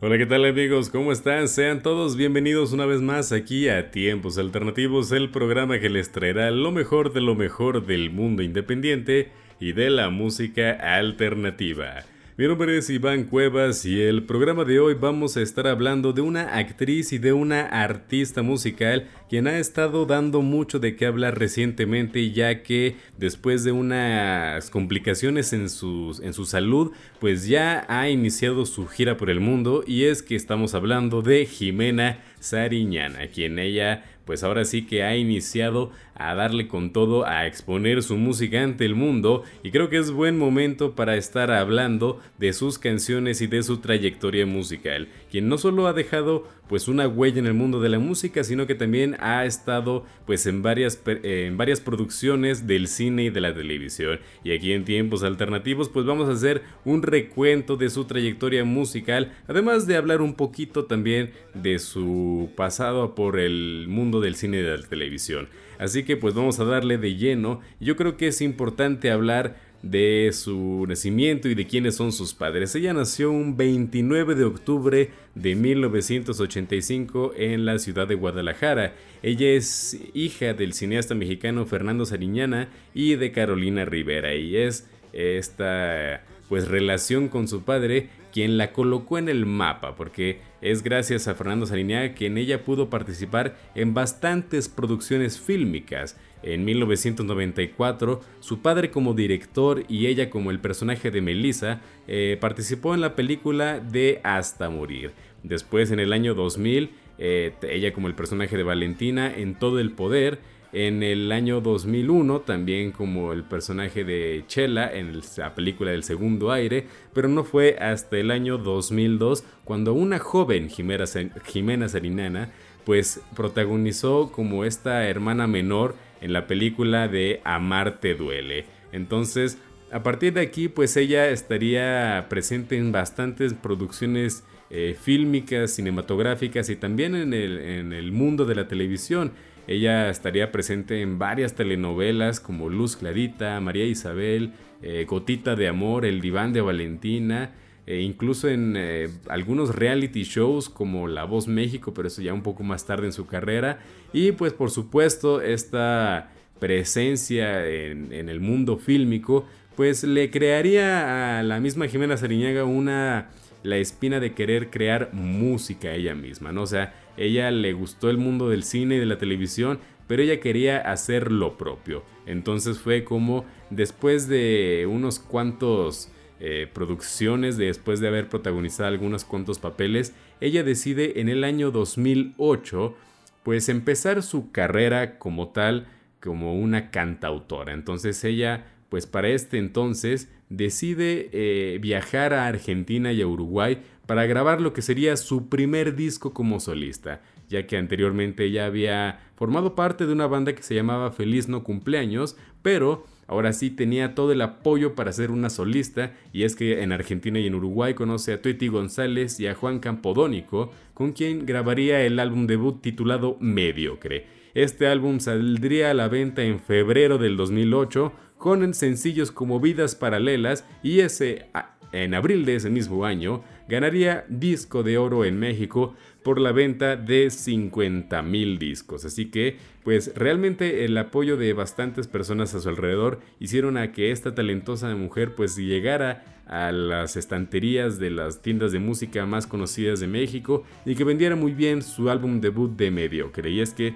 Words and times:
Hola, 0.00 0.16
¿qué 0.16 0.26
tal 0.26 0.44
amigos? 0.44 0.90
¿Cómo 0.90 1.10
están? 1.10 1.48
Sean 1.48 1.82
todos 1.82 2.14
bienvenidos 2.14 2.72
una 2.72 2.86
vez 2.86 3.00
más 3.00 3.32
aquí 3.32 3.68
a 3.68 3.90
Tiempos 3.90 4.38
Alternativos, 4.38 5.10
el 5.10 5.28
programa 5.28 5.80
que 5.80 5.88
les 5.88 6.12
traerá 6.12 6.52
lo 6.52 6.70
mejor 6.70 7.12
de 7.12 7.20
lo 7.20 7.34
mejor 7.34 7.84
del 7.84 8.10
mundo 8.10 8.44
independiente 8.44 9.32
y 9.58 9.72
de 9.72 9.90
la 9.90 10.08
música 10.08 10.70
alternativa. 10.70 12.04
Mi 12.38 12.46
nombre 12.46 12.78
es 12.78 12.88
Iván 12.88 13.24
Cuevas 13.24 13.84
y 13.84 14.00
el 14.00 14.22
programa 14.22 14.64
de 14.64 14.78
hoy 14.78 14.94
vamos 14.94 15.36
a 15.36 15.42
estar 15.42 15.66
hablando 15.66 16.12
de 16.12 16.20
una 16.20 16.56
actriz 16.56 17.12
y 17.12 17.18
de 17.18 17.32
una 17.32 17.62
artista 17.62 18.42
musical 18.42 19.08
quien 19.28 19.48
ha 19.48 19.58
estado 19.58 20.06
dando 20.06 20.40
mucho 20.40 20.78
de 20.78 20.94
qué 20.94 21.06
hablar 21.06 21.36
recientemente 21.36 22.30
ya 22.30 22.62
que 22.62 22.94
después 23.16 23.64
de 23.64 23.72
unas 23.72 24.70
complicaciones 24.70 25.52
en 25.52 25.68
su, 25.68 26.16
en 26.22 26.32
su 26.32 26.44
salud 26.44 26.92
pues 27.18 27.48
ya 27.48 27.84
ha 27.88 28.08
iniciado 28.08 28.66
su 28.66 28.86
gira 28.86 29.16
por 29.16 29.30
el 29.30 29.40
mundo 29.40 29.82
y 29.84 30.04
es 30.04 30.22
que 30.22 30.36
estamos 30.36 30.76
hablando 30.76 31.22
de 31.22 31.44
Jimena 31.44 32.22
Sariñana 32.38 33.26
quien 33.34 33.58
ella 33.58 34.04
pues 34.28 34.44
ahora 34.44 34.66
sí 34.66 34.86
que 34.86 35.02
ha 35.02 35.16
iniciado 35.16 35.90
a 36.18 36.34
darle 36.34 36.68
con 36.68 36.92
todo 36.92 37.26
a 37.26 37.46
exponer 37.46 38.02
su 38.02 38.16
música 38.16 38.62
ante 38.62 38.84
el 38.84 38.94
mundo 38.94 39.44
y 39.62 39.70
creo 39.70 39.88
que 39.88 39.98
es 39.98 40.10
buen 40.10 40.36
momento 40.36 40.94
para 40.94 41.16
estar 41.16 41.50
hablando 41.50 42.20
de 42.38 42.52
sus 42.52 42.78
canciones 42.78 43.40
y 43.40 43.46
de 43.46 43.62
su 43.62 43.78
trayectoria 43.78 44.44
musical, 44.44 45.08
quien 45.30 45.48
no 45.48 45.58
solo 45.58 45.86
ha 45.86 45.92
dejado 45.92 46.46
pues 46.68 46.86
una 46.86 47.08
huella 47.08 47.38
en 47.38 47.46
el 47.46 47.54
mundo 47.54 47.80
de 47.80 47.88
la 47.88 47.98
música, 47.98 48.44
sino 48.44 48.66
que 48.66 48.74
también 48.74 49.16
ha 49.20 49.44
estado 49.46 50.04
pues 50.26 50.46
en 50.46 50.62
varias, 50.62 51.00
en 51.06 51.56
varias 51.56 51.80
producciones 51.80 52.66
del 52.66 52.88
cine 52.88 53.24
y 53.24 53.30
de 53.30 53.40
la 53.40 53.54
televisión. 53.54 54.20
Y 54.44 54.52
aquí 54.52 54.72
en 54.72 54.84
tiempos 54.84 55.22
alternativos 55.22 55.88
pues 55.88 56.04
vamos 56.04 56.28
a 56.28 56.32
hacer 56.32 56.62
un 56.84 57.02
recuento 57.02 57.76
de 57.76 57.88
su 57.88 58.04
trayectoria 58.04 58.64
musical, 58.64 59.32
además 59.46 59.86
de 59.86 59.96
hablar 59.96 60.20
un 60.20 60.34
poquito 60.34 60.84
también 60.84 61.30
de 61.54 61.78
su 61.78 62.50
pasado 62.54 63.14
por 63.14 63.38
el 63.38 63.86
mundo 63.88 64.20
del 64.20 64.34
cine 64.34 64.58
y 64.58 64.62
de 64.62 64.76
la 64.76 64.86
televisión. 64.86 65.48
Así 65.78 66.02
que 66.02 66.16
pues 66.16 66.34
vamos 66.34 66.58
a 66.60 66.64
darle 66.64 66.98
de 66.98 67.16
lleno. 67.16 67.60
Yo 67.80 67.96
creo 67.96 68.16
que 68.16 68.28
es 68.28 68.40
importante 68.40 69.10
hablar 69.10 69.56
de 69.82 70.30
su 70.32 70.84
nacimiento 70.88 71.48
y 71.48 71.54
de 71.54 71.66
quiénes 71.66 71.96
son 71.96 72.12
sus 72.12 72.34
padres. 72.34 72.74
Ella 72.74 72.92
nació 72.92 73.30
un 73.30 73.56
29 73.56 74.34
de 74.34 74.44
octubre 74.44 75.10
de 75.34 75.54
1985 75.54 77.32
en 77.36 77.64
la 77.64 77.78
ciudad 77.78 78.08
de 78.08 78.16
Guadalajara. 78.16 78.94
Ella 79.22 79.48
es 79.50 79.98
hija 80.14 80.52
del 80.52 80.72
cineasta 80.72 81.14
mexicano 81.14 81.64
Fernando 81.64 82.06
Sariñana 82.06 82.68
y 82.92 83.14
de 83.14 83.30
Carolina 83.30 83.84
Rivera 83.84 84.34
y 84.34 84.56
es 84.56 84.88
esta 85.12 86.24
pues 86.48 86.68
relación 86.68 87.28
con 87.28 87.46
su 87.46 87.62
padre 87.62 88.08
quien 88.32 88.58
la 88.58 88.72
colocó 88.72 89.18
en 89.18 89.28
el 89.28 89.46
mapa, 89.46 89.94
porque 89.94 90.40
es 90.60 90.82
gracias 90.82 91.28
a 91.28 91.34
Fernando 91.34 91.66
Sariñana 91.66 92.14
que 92.14 92.26
en 92.26 92.38
ella 92.38 92.64
pudo 92.64 92.90
participar 92.90 93.56
en 93.74 93.94
bastantes 93.94 94.68
producciones 94.68 95.38
fílmicas. 95.38 96.16
En 96.42 96.64
1994, 96.64 98.20
su 98.40 98.60
padre 98.60 98.90
como 98.90 99.14
director 99.14 99.84
y 99.88 100.06
ella 100.06 100.30
como 100.30 100.50
el 100.50 100.60
personaje 100.60 101.10
de 101.10 101.20
Melissa 101.20 101.80
eh, 102.06 102.36
participó 102.40 102.94
en 102.94 103.00
la 103.00 103.16
película 103.16 103.80
de 103.80 104.20
Hasta 104.22 104.70
Morir. 104.70 105.12
Después, 105.42 105.90
en 105.90 106.00
el 106.00 106.12
año 106.12 106.34
2000, 106.34 106.90
eh, 107.18 107.52
ella 107.62 107.92
como 107.92 108.06
el 108.06 108.14
personaje 108.14 108.56
de 108.56 108.62
Valentina 108.62 109.32
en 109.34 109.56
Todo 109.56 109.80
el 109.80 109.90
Poder. 109.92 110.38
En 110.72 111.02
el 111.02 111.32
año 111.32 111.60
2001, 111.62 112.40
también 112.40 112.92
como 112.92 113.32
el 113.32 113.42
personaje 113.42 114.04
de 114.04 114.44
Chela 114.46 114.92
en 114.92 115.20
la 115.38 115.54
película 115.54 115.92
del 115.92 116.04
segundo 116.04 116.52
aire, 116.52 116.86
pero 117.14 117.28
no 117.28 117.42
fue 117.44 117.76
hasta 117.80 118.18
el 118.18 118.30
año 118.30 118.58
2002 118.58 119.44
cuando 119.64 119.94
una 119.94 120.18
joven 120.18 120.68
Jimena, 120.68 121.88
Sarinana 121.88 122.52
pues 122.84 123.20
protagonizó 123.36 124.32
como 124.32 124.64
esta 124.64 125.08
hermana 125.08 125.46
menor 125.46 125.94
en 126.20 126.32
la 126.32 126.46
película 126.46 127.08
de 127.08 127.40
Amarte 127.44 128.14
duele. 128.14 128.66
Entonces, 128.92 129.58
a 129.90 130.02
partir 130.02 130.34
de 130.34 130.40
aquí, 130.40 130.68
pues 130.68 130.96
ella 130.96 131.28
estaría 131.28 132.26
presente 132.28 132.76
en 132.76 132.92
bastantes 132.92 133.54
producciones 133.54 134.44
eh, 134.70 134.96
fílmicas, 135.00 135.72
cinematográficas 135.72 136.68
y 136.68 136.76
también 136.76 137.14
en 137.14 137.32
el, 137.32 138.12
mundo 138.12 138.44
de 138.44 138.54
la 138.54 138.68
televisión. 138.68 139.32
Ella 139.68 140.08
estaría 140.08 140.50
presente 140.50 141.02
en 141.02 141.18
varias 141.18 141.54
telenovelas 141.54 142.40
como 142.40 142.70
Luz 142.70 142.96
Clarita, 142.96 143.60
María 143.60 143.84
Isabel, 143.84 144.54
eh, 144.80 145.04
Gotita 145.06 145.56
de 145.56 145.68
Amor, 145.68 146.06
El 146.06 146.22
Diván 146.22 146.54
de 146.54 146.62
Valentina, 146.62 147.52
e 147.86 148.00
incluso 148.00 148.48
en 148.48 148.74
eh, 148.76 149.08
algunos 149.28 149.74
reality 149.74 150.22
shows 150.22 150.70
como 150.70 151.06
La 151.06 151.24
Voz 151.24 151.48
México, 151.48 151.92
pero 151.92 152.08
eso 152.08 152.22
ya 152.22 152.32
un 152.32 152.42
poco 152.42 152.62
más 152.62 152.86
tarde 152.86 153.06
en 153.06 153.12
su 153.12 153.26
carrera. 153.26 153.78
Y 154.12 154.32
pues 154.32 154.54
por 154.54 154.70
supuesto 154.70 155.42
esta 155.42 156.30
presencia 156.58 157.66
en, 157.66 158.12
el 158.12 158.40
mundo 158.40 158.78
fílmico, 158.78 159.46
pues 159.76 160.02
le 160.02 160.30
crearía 160.30 161.38
a 161.38 161.42
la 161.42 161.60
misma 161.60 161.88
Jimena 161.88 162.16
Sariñaga 162.16 162.64
una 162.64 163.28
la 163.62 163.76
espina 163.76 164.20
de 164.20 164.32
querer 164.32 164.70
crear 164.70 165.10
música 165.12 165.92
ella 165.92 166.14
misma, 166.14 166.52
¿no? 166.52 166.62
O 166.62 166.66
sea, 166.66 166.94
ella 167.18 167.50
le 167.50 167.72
gustó 167.72 168.10
el 168.10 168.18
mundo 168.18 168.48
del 168.48 168.62
cine 168.62 168.96
y 168.96 168.98
de 168.98 169.06
la 169.06 169.18
televisión, 169.18 169.78
pero 170.06 170.22
ella 170.22 170.40
quería 170.40 170.78
hacer 170.78 171.30
lo 171.30 171.58
propio. 171.58 172.02
Entonces 172.26 172.78
fue 172.78 173.04
como 173.04 173.44
después 173.70 174.28
de 174.28 174.88
unos 174.90 175.18
cuantos 175.18 176.10
eh, 176.40 176.68
producciones 176.72 177.56
después 177.56 177.98
de 177.98 178.08
haber 178.08 178.28
protagonizado 178.28 178.88
algunos 178.88 179.24
cuantos 179.24 179.58
papeles, 179.58 180.14
ella 180.40 180.62
decide 180.62 181.20
en 181.20 181.28
el 181.28 181.42
año 181.42 181.70
2008 181.72 182.94
pues 183.42 183.68
empezar 183.68 184.22
su 184.22 184.52
carrera 184.52 185.18
como 185.18 185.48
tal, 185.48 185.88
como 186.20 186.54
una 186.54 186.90
cantautora. 186.90 187.72
Entonces 187.72 188.22
ella 188.24 188.66
pues 188.88 189.06
para 189.06 189.28
este 189.28 189.58
entonces 189.58 190.28
decide 190.48 191.30
eh, 191.32 191.78
viajar 191.80 192.34
a 192.34 192.46
Argentina 192.46 193.12
y 193.12 193.22
a 193.22 193.26
Uruguay 193.26 193.82
para 194.06 194.26
grabar 194.26 194.60
lo 194.60 194.72
que 194.72 194.82
sería 194.82 195.16
su 195.16 195.48
primer 195.48 195.94
disco 195.94 196.32
como 196.32 196.60
solista, 196.60 197.20
ya 197.48 197.66
que 197.66 197.76
anteriormente 197.76 198.44
ella 198.44 198.66
había 198.66 199.20
formado 199.36 199.74
parte 199.74 200.06
de 200.06 200.12
una 200.12 200.26
banda 200.26 200.54
que 200.54 200.62
se 200.62 200.74
llamaba 200.74 201.12
Feliz 201.12 201.48
No 201.48 201.64
Cumpleaños, 201.64 202.36
pero 202.62 203.04
Ahora 203.28 203.52
sí 203.52 203.68
tenía 203.68 204.14
todo 204.14 204.32
el 204.32 204.40
apoyo 204.40 204.94
para 204.94 205.12
ser 205.12 205.30
una 205.30 205.50
solista 205.50 206.14
y 206.32 206.44
es 206.44 206.56
que 206.56 206.82
en 206.82 206.92
Argentina 206.92 207.38
y 207.38 207.46
en 207.46 207.54
Uruguay 207.54 207.92
conoce 207.92 208.32
a 208.32 208.40
Tueti 208.40 208.68
González 208.68 209.38
y 209.38 209.46
a 209.46 209.54
Juan 209.54 209.80
Campodónico, 209.80 210.72
con 210.94 211.12
quien 211.12 211.44
grabaría 211.44 212.00
el 212.00 212.18
álbum 212.20 212.46
debut 212.46 212.80
titulado 212.80 213.36
Mediocre. 213.38 214.26
Este 214.54 214.86
álbum 214.86 215.20
saldría 215.20 215.90
a 215.90 215.94
la 215.94 216.08
venta 216.08 216.42
en 216.42 216.58
febrero 216.58 217.18
del 217.18 217.36
2008 217.36 218.12
con 218.38 218.72
sencillos 218.74 219.30
como 219.30 219.60
Vidas 219.60 219.94
Paralelas 219.94 220.64
y 220.82 221.00
ese 221.00 221.46
en 221.92 222.14
abril 222.14 222.44
de 222.44 222.56
ese 222.56 222.70
mismo 222.70 223.04
año 223.04 223.42
ganaría 223.68 224.24
disco 224.28 224.82
de 224.82 224.98
oro 224.98 225.24
en 225.24 225.38
México 225.38 225.94
por 226.22 226.40
la 226.40 226.52
venta 226.52 226.96
de 226.96 227.30
50 227.30 228.22
mil 228.22 228.58
discos. 228.58 229.04
Así 229.04 229.30
que, 229.30 229.56
pues 229.84 230.12
realmente 230.14 230.84
el 230.84 230.96
apoyo 230.98 231.36
de 231.36 231.52
bastantes 231.52 232.06
personas 232.06 232.54
a 232.54 232.60
su 232.60 232.68
alrededor 232.68 233.20
hicieron 233.40 233.76
a 233.76 233.92
que 233.92 234.10
esta 234.10 234.34
talentosa 234.34 234.94
mujer 234.94 235.34
pues 235.34 235.56
llegara 235.56 236.24
a 236.46 236.72
las 236.72 237.16
estanterías 237.16 237.98
de 237.98 238.10
las 238.10 238.40
tiendas 238.40 238.72
de 238.72 238.78
música 238.78 239.26
más 239.26 239.46
conocidas 239.46 240.00
de 240.00 240.06
México 240.06 240.64
y 240.86 240.94
que 240.94 241.04
vendiera 241.04 241.36
muy 241.36 241.52
bien 241.52 241.82
su 241.82 242.08
álbum 242.08 242.40
debut 242.40 242.74
de 242.76 242.90
Mediocre. 242.90 243.50
Y 243.50 243.64
que 243.76 243.94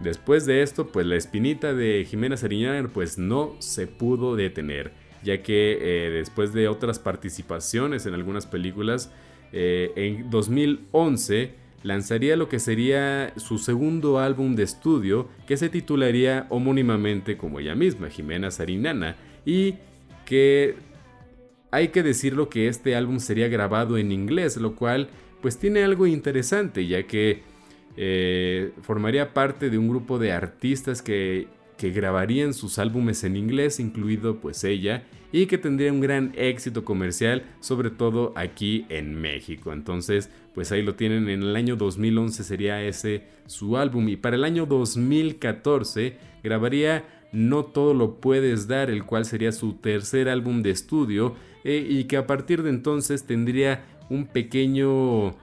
después 0.00 0.46
de 0.46 0.62
esto, 0.62 0.88
pues 0.88 1.06
la 1.06 1.16
espinita 1.16 1.74
de 1.74 2.04
Jimena 2.08 2.36
Sariñana 2.36 2.88
pues 2.92 3.18
no 3.18 3.54
se 3.58 3.86
pudo 3.86 4.36
detener 4.36 4.92
ya 5.22 5.42
que 5.42 5.78
eh, 5.80 6.10
después 6.10 6.52
de 6.52 6.68
otras 6.68 6.98
participaciones 6.98 8.06
en 8.06 8.14
algunas 8.14 8.46
películas, 8.46 9.10
eh, 9.52 9.92
en 9.96 10.30
2011 10.30 11.54
lanzaría 11.82 12.36
lo 12.36 12.48
que 12.48 12.58
sería 12.58 13.32
su 13.36 13.58
segundo 13.58 14.18
álbum 14.18 14.54
de 14.54 14.64
estudio, 14.64 15.28
que 15.46 15.56
se 15.56 15.68
titularía 15.68 16.46
homónimamente 16.50 17.36
como 17.36 17.60
ella 17.60 17.74
misma, 17.74 18.10
Jimena 18.10 18.50
Sarinana, 18.50 19.16
y 19.44 19.76
que 20.26 20.76
hay 21.70 21.88
que 21.88 22.02
decirlo 22.02 22.48
que 22.48 22.68
este 22.68 22.96
álbum 22.96 23.18
sería 23.18 23.48
grabado 23.48 23.96
en 23.96 24.12
inglés, 24.12 24.56
lo 24.56 24.74
cual 24.74 25.08
pues 25.40 25.58
tiene 25.58 25.82
algo 25.82 26.06
interesante, 26.06 26.86
ya 26.86 27.04
que 27.04 27.42
eh, 27.96 28.72
formaría 28.82 29.32
parte 29.34 29.70
de 29.70 29.78
un 29.78 29.88
grupo 29.88 30.18
de 30.18 30.32
artistas 30.32 31.02
que, 31.02 31.48
que 31.76 31.90
grabarían 31.90 32.54
sus 32.54 32.78
álbumes 32.78 33.24
en 33.24 33.36
inglés, 33.36 33.80
incluido 33.80 34.40
pues 34.40 34.64
ella, 34.64 35.04
y 35.32 35.46
que 35.46 35.58
tendría 35.58 35.92
un 35.92 36.00
gran 36.00 36.32
éxito 36.36 36.84
comercial, 36.84 37.44
sobre 37.60 37.90
todo 37.90 38.32
aquí 38.36 38.84
en 38.88 39.14
México. 39.14 39.72
Entonces, 39.72 40.30
pues 40.54 40.72
ahí 40.72 40.82
lo 40.82 40.94
tienen, 40.94 41.28
en 41.28 41.42
el 41.42 41.56
año 41.56 41.76
2011 41.76 42.44
sería 42.44 42.82
ese 42.82 43.24
su 43.46 43.76
álbum 43.76 44.08
y 44.08 44.16
para 44.16 44.36
el 44.36 44.44
año 44.44 44.66
2014 44.66 46.16
grabaría 46.42 47.04
No 47.32 47.64
todo 47.64 47.94
lo 47.94 48.20
puedes 48.20 48.66
dar, 48.66 48.90
el 48.90 49.04
cual 49.04 49.24
sería 49.24 49.52
su 49.52 49.74
tercer 49.74 50.28
álbum 50.28 50.62
de 50.62 50.70
estudio 50.70 51.36
eh, 51.62 51.86
y 51.88 52.04
que 52.04 52.16
a 52.16 52.26
partir 52.26 52.62
de 52.62 52.70
entonces 52.70 53.24
tendría 53.24 53.84
un 54.08 54.26
pequeño 54.26 55.36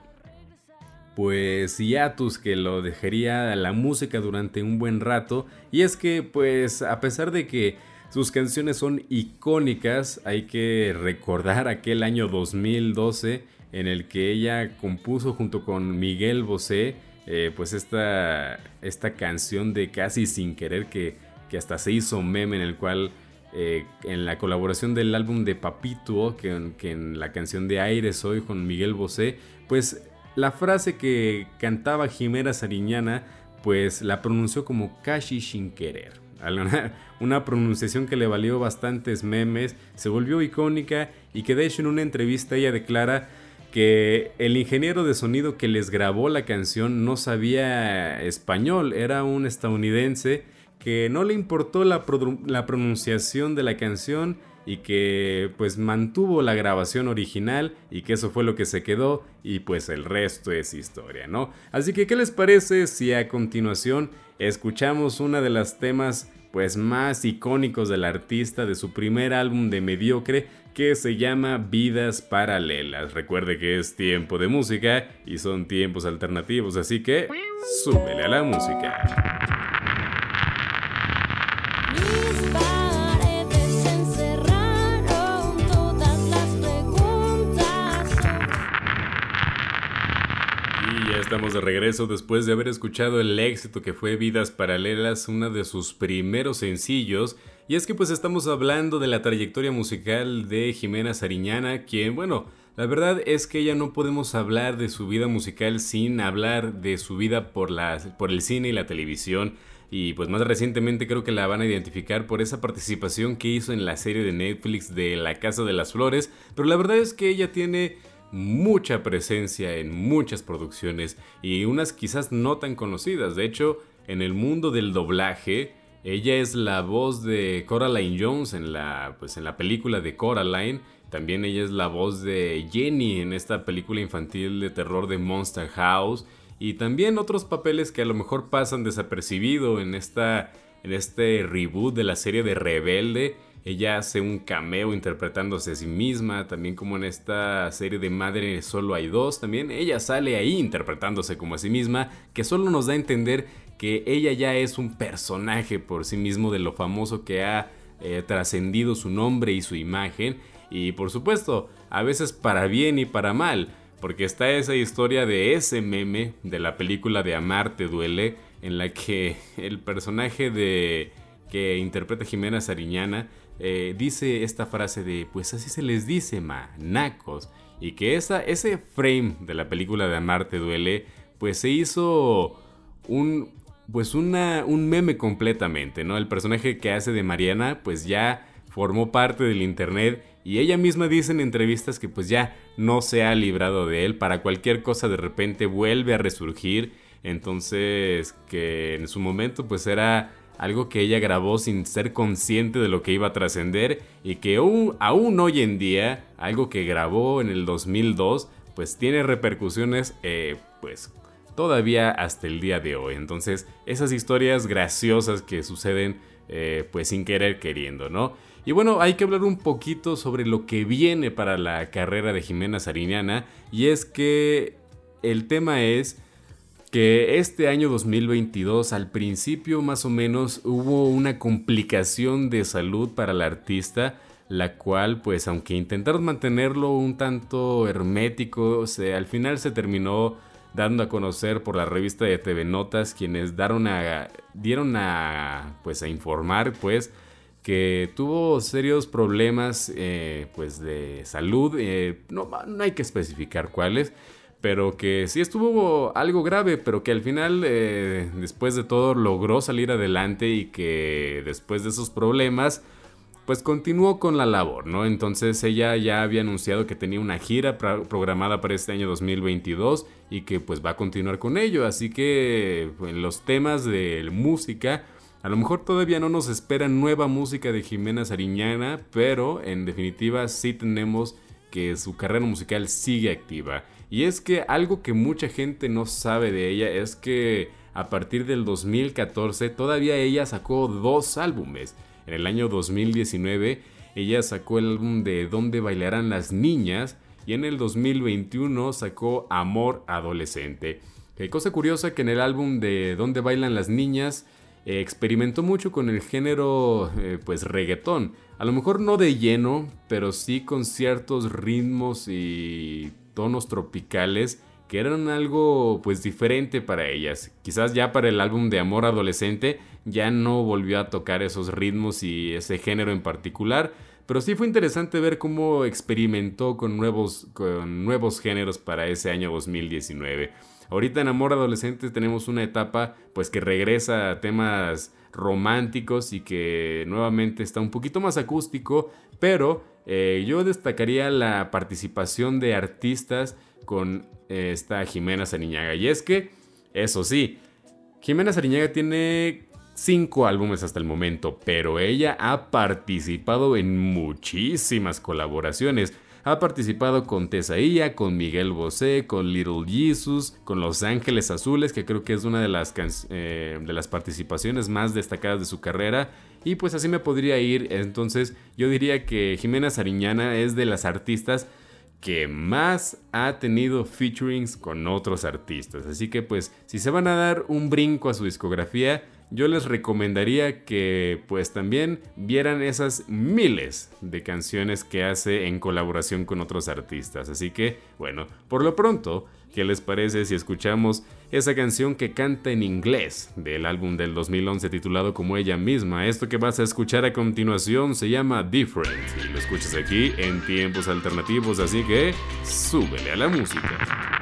pues 1.18 1.78
hiatus 1.78 2.38
que 2.38 2.54
lo 2.54 2.80
dejaría 2.80 3.50
a 3.50 3.56
la 3.56 3.72
música 3.72 4.20
durante 4.20 4.62
un 4.62 4.78
buen 4.78 5.00
rato. 5.00 5.46
Y 5.72 5.82
es 5.82 5.96
que 5.96 6.22
pues 6.22 6.80
a 6.80 7.00
pesar 7.00 7.32
de 7.32 7.48
que 7.48 7.76
sus 8.08 8.30
canciones 8.30 8.76
son 8.76 9.02
icónicas, 9.08 10.20
hay 10.24 10.42
que 10.42 10.94
recordar 10.96 11.66
aquel 11.66 12.04
año 12.04 12.28
2012 12.28 13.42
en 13.72 13.88
el 13.88 14.06
que 14.06 14.30
ella 14.30 14.76
compuso 14.76 15.32
junto 15.32 15.64
con 15.64 15.98
Miguel 15.98 16.44
Bosé 16.44 16.94
eh, 17.26 17.50
pues 17.54 17.72
esta, 17.72 18.60
esta 18.80 19.14
canción 19.14 19.74
de 19.74 19.90
casi 19.90 20.24
sin 20.24 20.54
querer 20.54 20.86
que, 20.86 21.16
que 21.50 21.58
hasta 21.58 21.78
se 21.78 21.90
hizo 21.90 22.22
meme 22.22 22.54
en 22.54 22.62
el 22.62 22.76
cual 22.76 23.10
eh, 23.54 23.86
en 24.04 24.26
la 24.26 24.36
colaboración 24.36 24.94
del 24.94 25.14
álbum 25.14 25.44
de 25.44 25.54
Papito, 25.54 26.36
que, 26.36 26.50
en 26.90 27.18
la 27.18 27.32
canción 27.32 27.66
de 27.66 27.80
Aire 27.80 28.12
Soy 28.12 28.42
con 28.42 28.66
Miguel 28.66 28.92
Bosé, 28.92 29.38
pues 29.66 30.07
la 30.38 30.52
frase 30.52 30.96
que 30.96 31.48
cantaba 31.58 32.06
Jimena 32.06 32.52
Sariñana, 32.52 33.24
pues 33.64 34.02
la 34.02 34.22
pronunció 34.22 34.64
como 34.64 34.96
casi 35.02 35.40
sin 35.40 35.72
querer. 35.72 36.12
Una 37.18 37.44
pronunciación 37.44 38.06
que 38.06 38.14
le 38.14 38.28
valió 38.28 38.60
bastantes 38.60 39.24
memes, 39.24 39.74
se 39.96 40.08
volvió 40.08 40.40
icónica 40.40 41.10
y 41.34 41.42
que 41.42 41.56
de 41.56 41.66
hecho 41.66 41.82
en 41.82 41.88
una 41.88 42.02
entrevista 42.02 42.54
ella 42.54 42.70
declara 42.70 43.28
que 43.72 44.30
el 44.38 44.56
ingeniero 44.56 45.02
de 45.02 45.14
sonido 45.14 45.56
que 45.56 45.66
les 45.66 45.90
grabó 45.90 46.28
la 46.28 46.44
canción 46.44 47.04
no 47.04 47.16
sabía 47.16 48.22
español, 48.22 48.92
era 48.92 49.24
un 49.24 49.44
estadounidense 49.44 50.44
que 50.78 51.08
no 51.10 51.24
le 51.24 51.34
importó 51.34 51.82
la, 51.82 52.06
pronunciación 52.06 53.56
de 53.56 53.64
la 53.64 53.76
canción 53.76 54.36
y 54.68 54.78
que 54.78 55.50
pues 55.56 55.78
mantuvo 55.78 56.42
la 56.42 56.52
grabación 56.52 57.08
original 57.08 57.74
y 57.90 58.02
que 58.02 58.12
eso 58.12 58.28
fue 58.28 58.44
lo 58.44 58.54
que 58.54 58.66
se 58.66 58.82
quedó 58.82 59.24
y 59.42 59.60
pues 59.60 59.88
el 59.88 60.04
resto 60.04 60.52
es 60.52 60.74
historia, 60.74 61.26
¿no? 61.26 61.54
Así 61.72 61.94
que 61.94 62.06
¿qué 62.06 62.16
les 62.16 62.30
parece 62.30 62.86
si 62.86 63.14
a 63.14 63.28
continuación 63.28 64.10
escuchamos 64.38 65.20
una 65.20 65.40
de 65.40 65.48
las 65.48 65.78
temas 65.78 66.30
pues 66.52 66.76
más 66.76 67.24
icónicos 67.24 67.88
del 67.88 68.04
artista 68.04 68.66
de 68.66 68.74
su 68.74 68.92
primer 68.92 69.32
álbum 69.32 69.70
de 69.70 69.80
Mediocre 69.80 70.48
que 70.74 70.94
se 70.96 71.16
llama 71.16 71.56
Vidas 71.56 72.20
Paralelas. 72.20 73.14
Recuerde 73.14 73.58
que 73.58 73.78
es 73.78 73.96
tiempo 73.96 74.36
de 74.36 74.48
música 74.48 75.08
y 75.24 75.38
son 75.38 75.66
tiempos 75.66 76.04
alternativos, 76.04 76.76
así 76.76 77.02
que 77.02 77.26
súbele 77.82 78.22
a 78.22 78.28
la 78.28 78.42
música. 78.42 79.57
Estamos 91.28 91.52
de 91.52 91.60
regreso 91.60 92.06
después 92.06 92.46
de 92.46 92.52
haber 92.52 92.68
escuchado 92.68 93.20
el 93.20 93.38
éxito 93.38 93.82
que 93.82 93.92
fue 93.92 94.16
Vidas 94.16 94.50
Paralelas, 94.50 95.28
uno 95.28 95.50
de 95.50 95.66
sus 95.66 95.92
primeros 95.92 96.56
sencillos. 96.56 97.36
Y 97.68 97.74
es 97.74 97.86
que 97.86 97.94
pues 97.94 98.08
estamos 98.08 98.46
hablando 98.46 98.98
de 98.98 99.08
la 99.08 99.20
trayectoria 99.20 99.70
musical 99.70 100.48
de 100.48 100.72
Jimena 100.72 101.12
Sariñana, 101.12 101.84
quien 101.84 102.16
bueno, 102.16 102.46
la 102.78 102.86
verdad 102.86 103.20
es 103.26 103.46
que 103.46 103.62
ya 103.62 103.74
no 103.74 103.92
podemos 103.92 104.34
hablar 104.34 104.78
de 104.78 104.88
su 104.88 105.06
vida 105.06 105.26
musical 105.26 105.80
sin 105.80 106.22
hablar 106.22 106.80
de 106.80 106.96
su 106.96 107.18
vida 107.18 107.52
por, 107.52 107.70
la, 107.70 107.98
por 108.16 108.30
el 108.30 108.40
cine 108.40 108.70
y 108.70 108.72
la 108.72 108.86
televisión. 108.86 109.52
Y 109.90 110.14
pues 110.14 110.30
más 110.30 110.40
recientemente 110.40 111.06
creo 111.06 111.24
que 111.24 111.32
la 111.32 111.46
van 111.46 111.60
a 111.60 111.66
identificar 111.66 112.26
por 112.26 112.40
esa 112.40 112.62
participación 112.62 113.36
que 113.36 113.48
hizo 113.48 113.74
en 113.74 113.84
la 113.84 113.98
serie 113.98 114.22
de 114.22 114.32
Netflix 114.32 114.94
de 114.94 115.16
La 115.16 115.34
Casa 115.34 115.62
de 115.64 115.74
las 115.74 115.92
Flores. 115.92 116.32
Pero 116.54 116.66
la 116.66 116.76
verdad 116.76 116.96
es 116.96 117.12
que 117.12 117.28
ella 117.28 117.52
tiene 117.52 117.98
mucha 118.32 119.02
presencia 119.02 119.76
en 119.76 119.94
muchas 119.94 120.42
producciones 120.42 121.16
y 121.42 121.64
unas 121.64 121.92
quizás 121.92 122.32
no 122.32 122.58
tan 122.58 122.74
conocidas. 122.74 123.36
De 123.36 123.44
hecho, 123.44 123.78
en 124.06 124.22
el 124.22 124.34
mundo 124.34 124.70
del 124.70 124.92
doblaje, 124.92 125.74
ella 126.04 126.36
es 126.36 126.54
la 126.54 126.82
voz 126.82 127.22
de 127.22 127.64
Coraline 127.66 128.16
Jones 128.18 128.54
en 128.54 128.72
la, 128.72 129.16
pues, 129.18 129.36
en 129.36 129.44
la 129.44 129.56
película 129.56 130.00
de 130.00 130.16
Coraline. 130.16 130.80
También 131.10 131.44
ella 131.44 131.64
es 131.64 131.70
la 131.70 131.86
voz 131.86 132.22
de 132.22 132.68
Jenny 132.70 133.20
en 133.20 133.32
esta 133.32 133.64
película 133.64 134.00
infantil 134.00 134.60
de 134.60 134.70
terror 134.70 135.08
de 135.08 135.18
Monster 135.18 135.68
House. 135.68 136.26
Y 136.58 136.74
también 136.74 137.18
otros 137.18 137.44
papeles 137.44 137.92
que 137.92 138.02
a 138.02 138.06
lo 138.06 138.14
mejor 138.14 138.50
pasan 138.50 138.84
desapercibido 138.84 139.80
en, 139.80 139.94
esta, 139.94 140.52
en 140.82 140.92
este 140.92 141.44
reboot 141.48 141.94
de 141.94 142.04
la 142.04 142.16
serie 142.16 142.42
de 142.42 142.54
Rebelde 142.54 143.36
ella 143.64 143.98
hace 143.98 144.20
un 144.20 144.38
cameo 144.38 144.94
interpretándose 144.94 145.72
a 145.72 145.74
sí 145.74 145.86
misma, 145.86 146.46
también 146.46 146.74
como 146.74 146.96
en 146.96 147.04
esta 147.04 147.70
serie 147.72 147.98
de 147.98 148.10
Madre 148.10 148.62
solo 148.62 148.94
hay 148.94 149.08
dos, 149.08 149.40
también 149.40 149.70
ella 149.70 150.00
sale 150.00 150.36
ahí 150.36 150.58
interpretándose 150.58 151.36
como 151.36 151.54
a 151.54 151.58
sí 151.58 151.70
misma, 151.70 152.10
que 152.32 152.44
solo 152.44 152.70
nos 152.70 152.86
da 152.86 152.92
a 152.94 152.96
entender 152.96 153.46
que 153.76 154.04
ella 154.06 154.32
ya 154.32 154.54
es 154.54 154.78
un 154.78 154.96
personaje 154.96 155.78
por 155.78 156.04
sí 156.04 156.16
mismo 156.16 156.50
de 156.50 156.58
lo 156.58 156.72
famoso 156.72 157.24
que 157.24 157.44
ha 157.44 157.70
eh, 158.00 158.22
trascendido 158.26 158.94
su 158.94 159.10
nombre 159.10 159.52
y 159.52 159.62
su 159.62 159.74
imagen, 159.76 160.38
y 160.70 160.92
por 160.92 161.10
supuesto, 161.10 161.68
a 161.90 162.02
veces 162.02 162.32
para 162.32 162.66
bien 162.66 162.98
y 162.98 163.06
para 163.06 163.32
mal, 163.32 163.68
porque 164.00 164.24
está 164.24 164.50
esa 164.50 164.74
historia 164.74 165.26
de 165.26 165.54
ese 165.54 165.80
meme 165.80 166.34
de 166.42 166.58
la 166.58 166.76
película 166.76 167.22
de 167.22 167.34
Amarte 167.34 167.88
duele, 167.88 168.36
en 168.62 168.78
la 168.78 168.90
que 168.90 169.36
el 169.56 169.78
personaje 169.80 170.50
de 170.50 171.12
que 171.50 171.78
interpreta 171.78 172.24
Jimena 172.24 172.60
Sariñana 172.60 173.28
eh, 173.58 173.94
dice 173.96 174.44
esta 174.44 174.66
frase 174.66 175.02
de, 175.04 175.26
pues 175.32 175.54
así 175.54 175.70
se 175.70 175.82
les 175.82 176.06
dice, 176.06 176.40
manacos. 176.40 177.50
Y 177.80 177.92
que 177.92 178.16
esa, 178.16 178.42
ese 178.42 178.78
frame 178.78 179.36
de 179.40 179.54
la 179.54 179.68
película 179.68 180.08
de 180.08 180.16
Amarte 180.16 180.58
Duele, 180.58 181.06
pues 181.38 181.58
se 181.58 181.68
hizo 181.68 182.60
un, 183.06 183.50
pues 183.90 184.14
una, 184.14 184.64
un 184.66 184.88
meme 184.88 185.16
completamente, 185.16 186.04
¿no? 186.04 186.16
El 186.16 186.28
personaje 186.28 186.78
que 186.78 186.92
hace 186.92 187.12
de 187.12 187.22
Mariana, 187.22 187.80
pues 187.82 188.04
ya 188.04 188.48
formó 188.68 189.12
parte 189.12 189.44
del 189.44 189.62
internet 189.62 190.24
y 190.44 190.60
ella 190.60 190.76
misma 190.76 191.08
dice 191.08 191.32
en 191.32 191.40
entrevistas 191.40 191.98
que 191.98 192.08
pues 192.08 192.28
ya 192.28 192.56
no 192.76 193.02
se 193.02 193.22
ha 193.22 193.34
librado 193.34 193.86
de 193.86 194.04
él, 194.04 194.16
para 194.16 194.40
cualquier 194.40 194.82
cosa 194.82 195.08
de 195.08 195.16
repente 195.16 195.66
vuelve 195.66 196.14
a 196.14 196.18
resurgir, 196.18 196.92
entonces 197.22 198.34
que 198.48 198.94
en 198.94 199.08
su 199.08 199.20
momento 199.20 199.66
pues 199.66 199.86
era 199.86 200.32
algo 200.58 200.88
que 200.88 201.00
ella 201.00 201.20
grabó 201.20 201.58
sin 201.58 201.86
ser 201.86 202.12
consciente 202.12 202.78
de 202.80 202.88
lo 202.88 203.02
que 203.02 203.12
iba 203.12 203.28
a 203.28 203.32
trascender 203.32 204.02
y 204.24 204.36
que 204.36 204.56
aún, 204.56 205.40
hoy 205.40 205.62
en 205.62 205.78
día, 205.78 206.26
algo 206.36 206.68
que 206.68 206.84
grabó 206.84 207.40
en 207.40 207.48
el 207.48 207.64
2002, 207.64 208.48
pues 208.74 208.98
tiene 208.98 209.22
repercusiones, 209.22 210.14
eh, 210.22 210.56
pues 210.80 211.12
todavía 211.54 212.10
hasta 212.10 212.46
el 212.46 212.60
día 212.60 212.80
de 212.80 212.96
hoy. 212.96 213.14
Entonces, 213.14 213.66
esas 213.86 214.12
historias 214.12 214.66
graciosas 214.66 215.42
que 215.42 215.62
suceden, 215.62 216.20
eh, 216.48 216.88
pues 216.90 217.08
sin 217.08 217.24
querer 217.24 217.60
queriendo, 217.60 218.10
¿no? 218.10 218.34
Y 218.64 218.72
bueno, 218.72 219.00
hay 219.00 219.14
que 219.14 219.24
hablar 219.24 219.44
un 219.44 219.58
poquito 219.58 220.16
sobre 220.16 220.44
lo 220.44 220.66
que 220.66 220.84
viene 220.84 221.30
para 221.30 221.56
la 221.56 221.90
carrera 221.90 222.32
de 222.32 222.42
Jimena 222.42 222.80
Sariñana, 222.80 223.46
y 223.72 223.86
es 223.86 224.04
que 224.04 224.74
el 225.22 225.46
tema 225.48 225.82
es 225.82 226.20
que 226.90 227.38
este 227.38 227.68
año 227.68 227.88
2022 227.90 228.92
al 228.92 229.10
principio 229.10 229.82
más 229.82 230.04
o 230.04 230.10
menos 230.10 230.62
hubo 230.64 231.08
una 231.08 231.38
complicación 231.38 232.50
de 232.50 232.64
salud 232.64 233.10
para 233.14 233.32
la 233.32 233.46
artista, 233.46 234.18
la 234.48 234.76
cual 234.76 235.20
pues 235.20 235.48
aunque 235.48 235.74
intentaron 235.74 236.24
mantenerlo 236.24 236.92
un 236.92 237.16
tanto 237.16 237.86
hermético, 237.88 238.84
al 239.14 239.26
final 239.26 239.58
se 239.58 239.70
terminó 239.70 240.36
dando 240.74 241.02
a 241.02 241.08
conocer 241.08 241.62
por 241.62 241.76
la 241.76 241.84
revista 241.84 242.24
de 242.24 242.38
TV 242.38 242.64
Notas 242.64 243.14
quienes 243.14 243.54
dieron 244.54 244.96
a, 244.96 245.78
pues 245.84 246.02
a 246.02 246.08
informar 246.08 246.72
pues 246.74 247.12
que 247.62 248.10
tuvo 248.14 248.60
serios 248.60 249.06
problemas 249.06 249.92
eh, 249.94 250.46
pues 250.54 250.80
de 250.80 251.22
salud, 251.24 251.74
eh, 251.78 252.20
no 252.30 252.48
hay 252.80 252.92
que 252.92 253.02
especificar 253.02 253.70
cuáles, 253.70 254.12
pero 254.60 254.96
que 254.96 255.26
sí 255.28 255.40
estuvo 255.40 256.16
algo 256.16 256.42
grave, 256.42 256.78
pero 256.78 257.02
que 257.02 257.12
al 257.12 257.22
final, 257.22 257.62
eh, 257.64 258.30
después 258.36 258.74
de 258.74 258.84
todo, 258.84 259.14
logró 259.14 259.60
salir 259.60 259.90
adelante 259.90 260.48
y 260.48 260.66
que 260.66 261.42
después 261.44 261.84
de 261.84 261.90
esos 261.90 262.10
problemas, 262.10 262.82
pues 263.48 263.62
continuó 263.62 264.18
con 264.18 264.36
la 264.36 264.44
labor, 264.44 264.86
¿no? 264.86 265.06
Entonces 265.06 265.64
ella 265.64 265.96
ya 265.96 266.22
había 266.22 266.42
anunciado 266.42 266.86
que 266.86 266.94
tenía 266.94 267.18
una 267.18 267.38
gira 267.38 267.78
programada 267.78 268.60
para 268.60 268.74
este 268.74 268.92
año 268.92 269.08
2022 269.08 270.06
y 270.28 270.42
que 270.42 270.60
pues 270.60 270.84
va 270.84 270.90
a 270.90 270.96
continuar 270.96 271.38
con 271.38 271.56
ello, 271.56 271.86
así 271.86 272.10
que 272.10 272.90
en 273.00 273.22
los 273.22 273.46
temas 273.46 273.86
de 273.86 274.28
música, 274.30 275.06
a 275.42 275.48
lo 275.48 275.56
mejor 275.56 275.84
todavía 275.84 276.20
no 276.20 276.28
nos 276.28 276.48
espera 276.48 276.88
nueva 276.88 277.26
música 277.26 277.72
de 277.72 277.82
Jimena 277.82 278.26
Sariñana, 278.26 279.00
pero 279.12 279.62
en 279.62 279.86
definitiva 279.86 280.46
sí 280.48 280.74
tenemos 280.74 281.36
que 281.70 281.96
su 281.96 282.16
carrera 282.16 282.44
musical 282.44 282.88
sigue 282.88 283.30
activa. 283.30 283.84
Y 284.10 284.24
es 284.24 284.40
que 284.40 284.62
algo 284.62 285.02
que 285.02 285.12
mucha 285.12 285.48
gente 285.48 285.88
no 285.88 286.06
sabe 286.06 286.50
de 286.52 286.70
ella 286.70 286.90
es 286.90 287.16
que 287.16 287.70
a 287.94 288.08
partir 288.08 288.46
del 288.46 288.64
2014 288.64 289.70
todavía 289.70 290.16
ella 290.16 290.46
sacó 290.46 290.88
dos 290.88 291.36
álbumes. 291.36 291.94
En 292.26 292.34
el 292.34 292.46
año 292.46 292.68
2019 292.68 293.82
ella 294.14 294.42
sacó 294.42 294.78
el 294.78 294.86
álbum 294.92 295.24
de 295.24 295.46
Dónde 295.46 295.80
bailarán 295.80 296.30
las 296.30 296.52
niñas 296.52 297.16
y 297.46 297.54
en 297.54 297.64
el 297.64 297.78
2021 297.78 298.92
sacó 298.92 299.46
Amor 299.50 300.04
Adolescente. 300.06 301.00
Hay 301.38 301.48
cosa 301.50 301.70
curiosa 301.70 302.14
que 302.14 302.22
en 302.22 302.28
el 302.28 302.40
álbum 302.40 302.80
de 302.80 303.14
Dónde 303.16 303.40
bailan 303.40 303.74
las 303.74 303.88
niñas 303.88 304.46
eh, 304.86 305.00
experimentó 305.00 305.62
mucho 305.62 305.92
con 305.92 306.08
el 306.08 306.20
género 306.20 307.10
eh, 307.18 307.38
pues 307.44 307.62
reggaetón. 307.64 308.32
A 308.58 308.64
lo 308.64 308.72
mejor 308.72 308.98
no 308.98 309.16
de 309.16 309.36
lleno, 309.36 309.86
pero 310.08 310.32
sí 310.32 310.62
con 310.62 310.84
ciertos 310.84 311.52
ritmos 311.52 312.26
y 312.26 313.12
tonos 313.34 313.68
tropicales 313.68 314.60
que 314.88 314.98
eran 314.98 315.28
algo 315.28 316.00
pues 316.02 316.24
diferente 316.24 316.80
para 316.80 317.08
ellas. 317.08 317.52
Quizás 317.62 317.94
ya 317.94 318.10
para 318.10 318.28
el 318.28 318.40
álbum 318.40 318.68
de 318.68 318.80
Amor 318.80 319.04
Adolescente 319.04 319.78
ya 320.04 320.32
no 320.32 320.64
volvió 320.64 320.98
a 320.98 321.08
tocar 321.08 321.42
esos 321.42 321.72
ritmos 321.72 322.24
y 322.24 322.54
ese 322.54 322.78
género 322.78 323.12
en 323.12 323.22
particular, 323.22 323.92
pero 324.26 324.40
sí 324.40 324.56
fue 324.56 324.66
interesante 324.66 325.20
ver 325.20 325.38
cómo 325.38 325.84
experimentó 325.84 326.76
con 326.76 326.96
nuevos, 326.96 327.46
con 327.52 328.04
nuevos 328.04 328.40
géneros 328.40 328.78
para 328.78 329.06
ese 329.06 329.30
año 329.30 329.52
2019. 329.52 330.50
Ahorita 330.90 331.20
en 331.20 331.28
Amor 331.28 331.52
Adolescente 331.52 332.10
tenemos 332.10 332.48
una 332.48 332.64
etapa 332.64 333.14
pues 333.34 333.50
que 333.50 333.60
regresa 333.60 334.30
a 334.30 334.40
temas 334.40 335.12
románticos 335.32 336.32
y 336.32 336.40
que 336.40 337.04
nuevamente 337.06 337.62
está 337.62 337.80
un 337.80 337.90
poquito 337.90 338.20
más 338.20 338.36
acústico, 338.36 339.10
pero 339.38 339.84
eh, 340.06 340.44
yo 340.46 340.64
destacaría 340.64 341.30
la 341.30 341.70
participación 341.70 342.60
de 342.60 342.74
artistas 342.74 343.56
con 343.84 344.26
esta 344.48 345.04
Jimena 345.04 345.46
Sariñaga. 345.46 345.94
Y 345.94 346.08
es 346.08 346.22
que, 346.22 346.50
eso 346.94 347.24
sí, 347.24 347.58
Jimena 348.20 348.52
Sariñaga 348.52 348.92
tiene 348.92 349.68
cinco 349.94 350.46
álbumes 350.46 350.82
hasta 350.82 350.98
el 350.98 351.04
momento, 351.04 351.58
pero 351.64 351.98
ella 351.98 352.36
ha 352.38 352.70
participado 352.70 353.76
en 353.76 353.98
muchísimas 353.98 355.20
colaboraciones. 355.20 356.14
Ha 356.50 356.60
participado 356.60 357.26
con 357.26 357.50
Tesaía, 357.50 358.16
con 358.16 358.38
Miguel 358.38 358.72
Bosé, 358.72 359.26
con 359.26 359.52
Little 359.52 359.84
Jesus, 359.86 360.56
con 360.64 360.80
Los 360.80 361.02
Ángeles 361.02 361.50
Azules, 361.50 361.92
que 361.92 362.06
creo 362.06 362.24
que 362.24 362.32
es 362.32 362.44
una 362.44 362.62
de 362.62 362.68
las, 362.68 362.94
eh, 363.28 363.78
de 363.82 363.92
las 363.92 364.08
participaciones 364.08 364.88
más 364.88 365.12
destacadas 365.12 365.60
de 365.60 365.66
su 365.66 365.80
carrera. 365.80 366.30
Y 366.64 366.76
pues 366.76 366.94
así 366.94 367.06
me 367.06 367.18
podría 367.18 367.58
ir. 367.58 367.88
Entonces 367.90 368.56
yo 368.78 368.88
diría 368.88 369.26
que 369.26 369.58
Jimena 369.60 369.90
Sariñana 369.90 370.56
es 370.56 370.74
de 370.74 370.86
las 370.86 371.04
artistas 371.04 371.66
que 372.22 372.48
más 372.48 373.18
ha 373.32 373.58
tenido 373.58 374.06
featurings 374.06 374.78
con 374.78 375.06
otros 375.06 375.44
artistas. 375.44 376.06
Así 376.06 376.28
que 376.28 376.40
pues 376.40 376.72
si 376.86 376.98
se 376.98 377.10
van 377.10 377.26
a 377.26 377.34
dar 377.34 377.66
un 377.68 377.90
brinco 377.90 378.30
a 378.30 378.34
su 378.34 378.46
discografía, 378.46 379.22
yo 379.50 379.68
les 379.68 379.86
recomendaría 379.86 380.84
que 380.84 381.42
pues 381.46 381.72
también 381.72 382.20
vieran 382.36 382.82
esas 382.82 383.28
miles 383.28 384.10
de 384.20 384.42
canciones 384.42 385.04
que 385.04 385.24
hace 385.24 385.66
en 385.66 385.80
colaboración 385.80 386.44
con 386.44 386.60
otros 386.60 386.88
artistas. 386.88 387.48
Así 387.48 387.70
que 387.70 387.98
bueno, 388.18 388.46
por 388.68 388.84
lo 388.84 388.94
pronto, 388.94 389.46
¿qué 389.74 389.84
les 389.84 390.00
parece 390.00 390.44
si 390.44 390.54
escuchamos 390.54 391.24
esa 391.50 391.74
canción 391.74 392.14
que 392.14 392.32
canta 392.32 392.70
en 392.70 392.82
inglés 392.82 393.50
del 393.56 393.86
álbum 393.86 394.16
del 394.16 394.34
2011 394.34 394.90
titulado 394.90 395.32
como 395.32 395.56
ella 395.56 395.76
misma? 395.76 396.26
Esto 396.26 396.48
que 396.48 396.58
vas 396.58 396.78
a 396.80 396.82
escuchar 396.82 397.24
a 397.24 397.32
continuación 397.32 398.14
se 398.14 398.28
llama 398.28 398.62
Different 398.62 399.16
y 399.42 399.52
lo 399.52 399.58
escuchas 399.58 399.94
aquí 399.94 400.32
en 400.36 400.60
tiempos 400.66 401.08
alternativos, 401.08 401.78
así 401.78 402.02
que 402.04 402.34
súbele 402.64 403.32
a 403.32 403.36
la 403.36 403.48
música. 403.48 404.37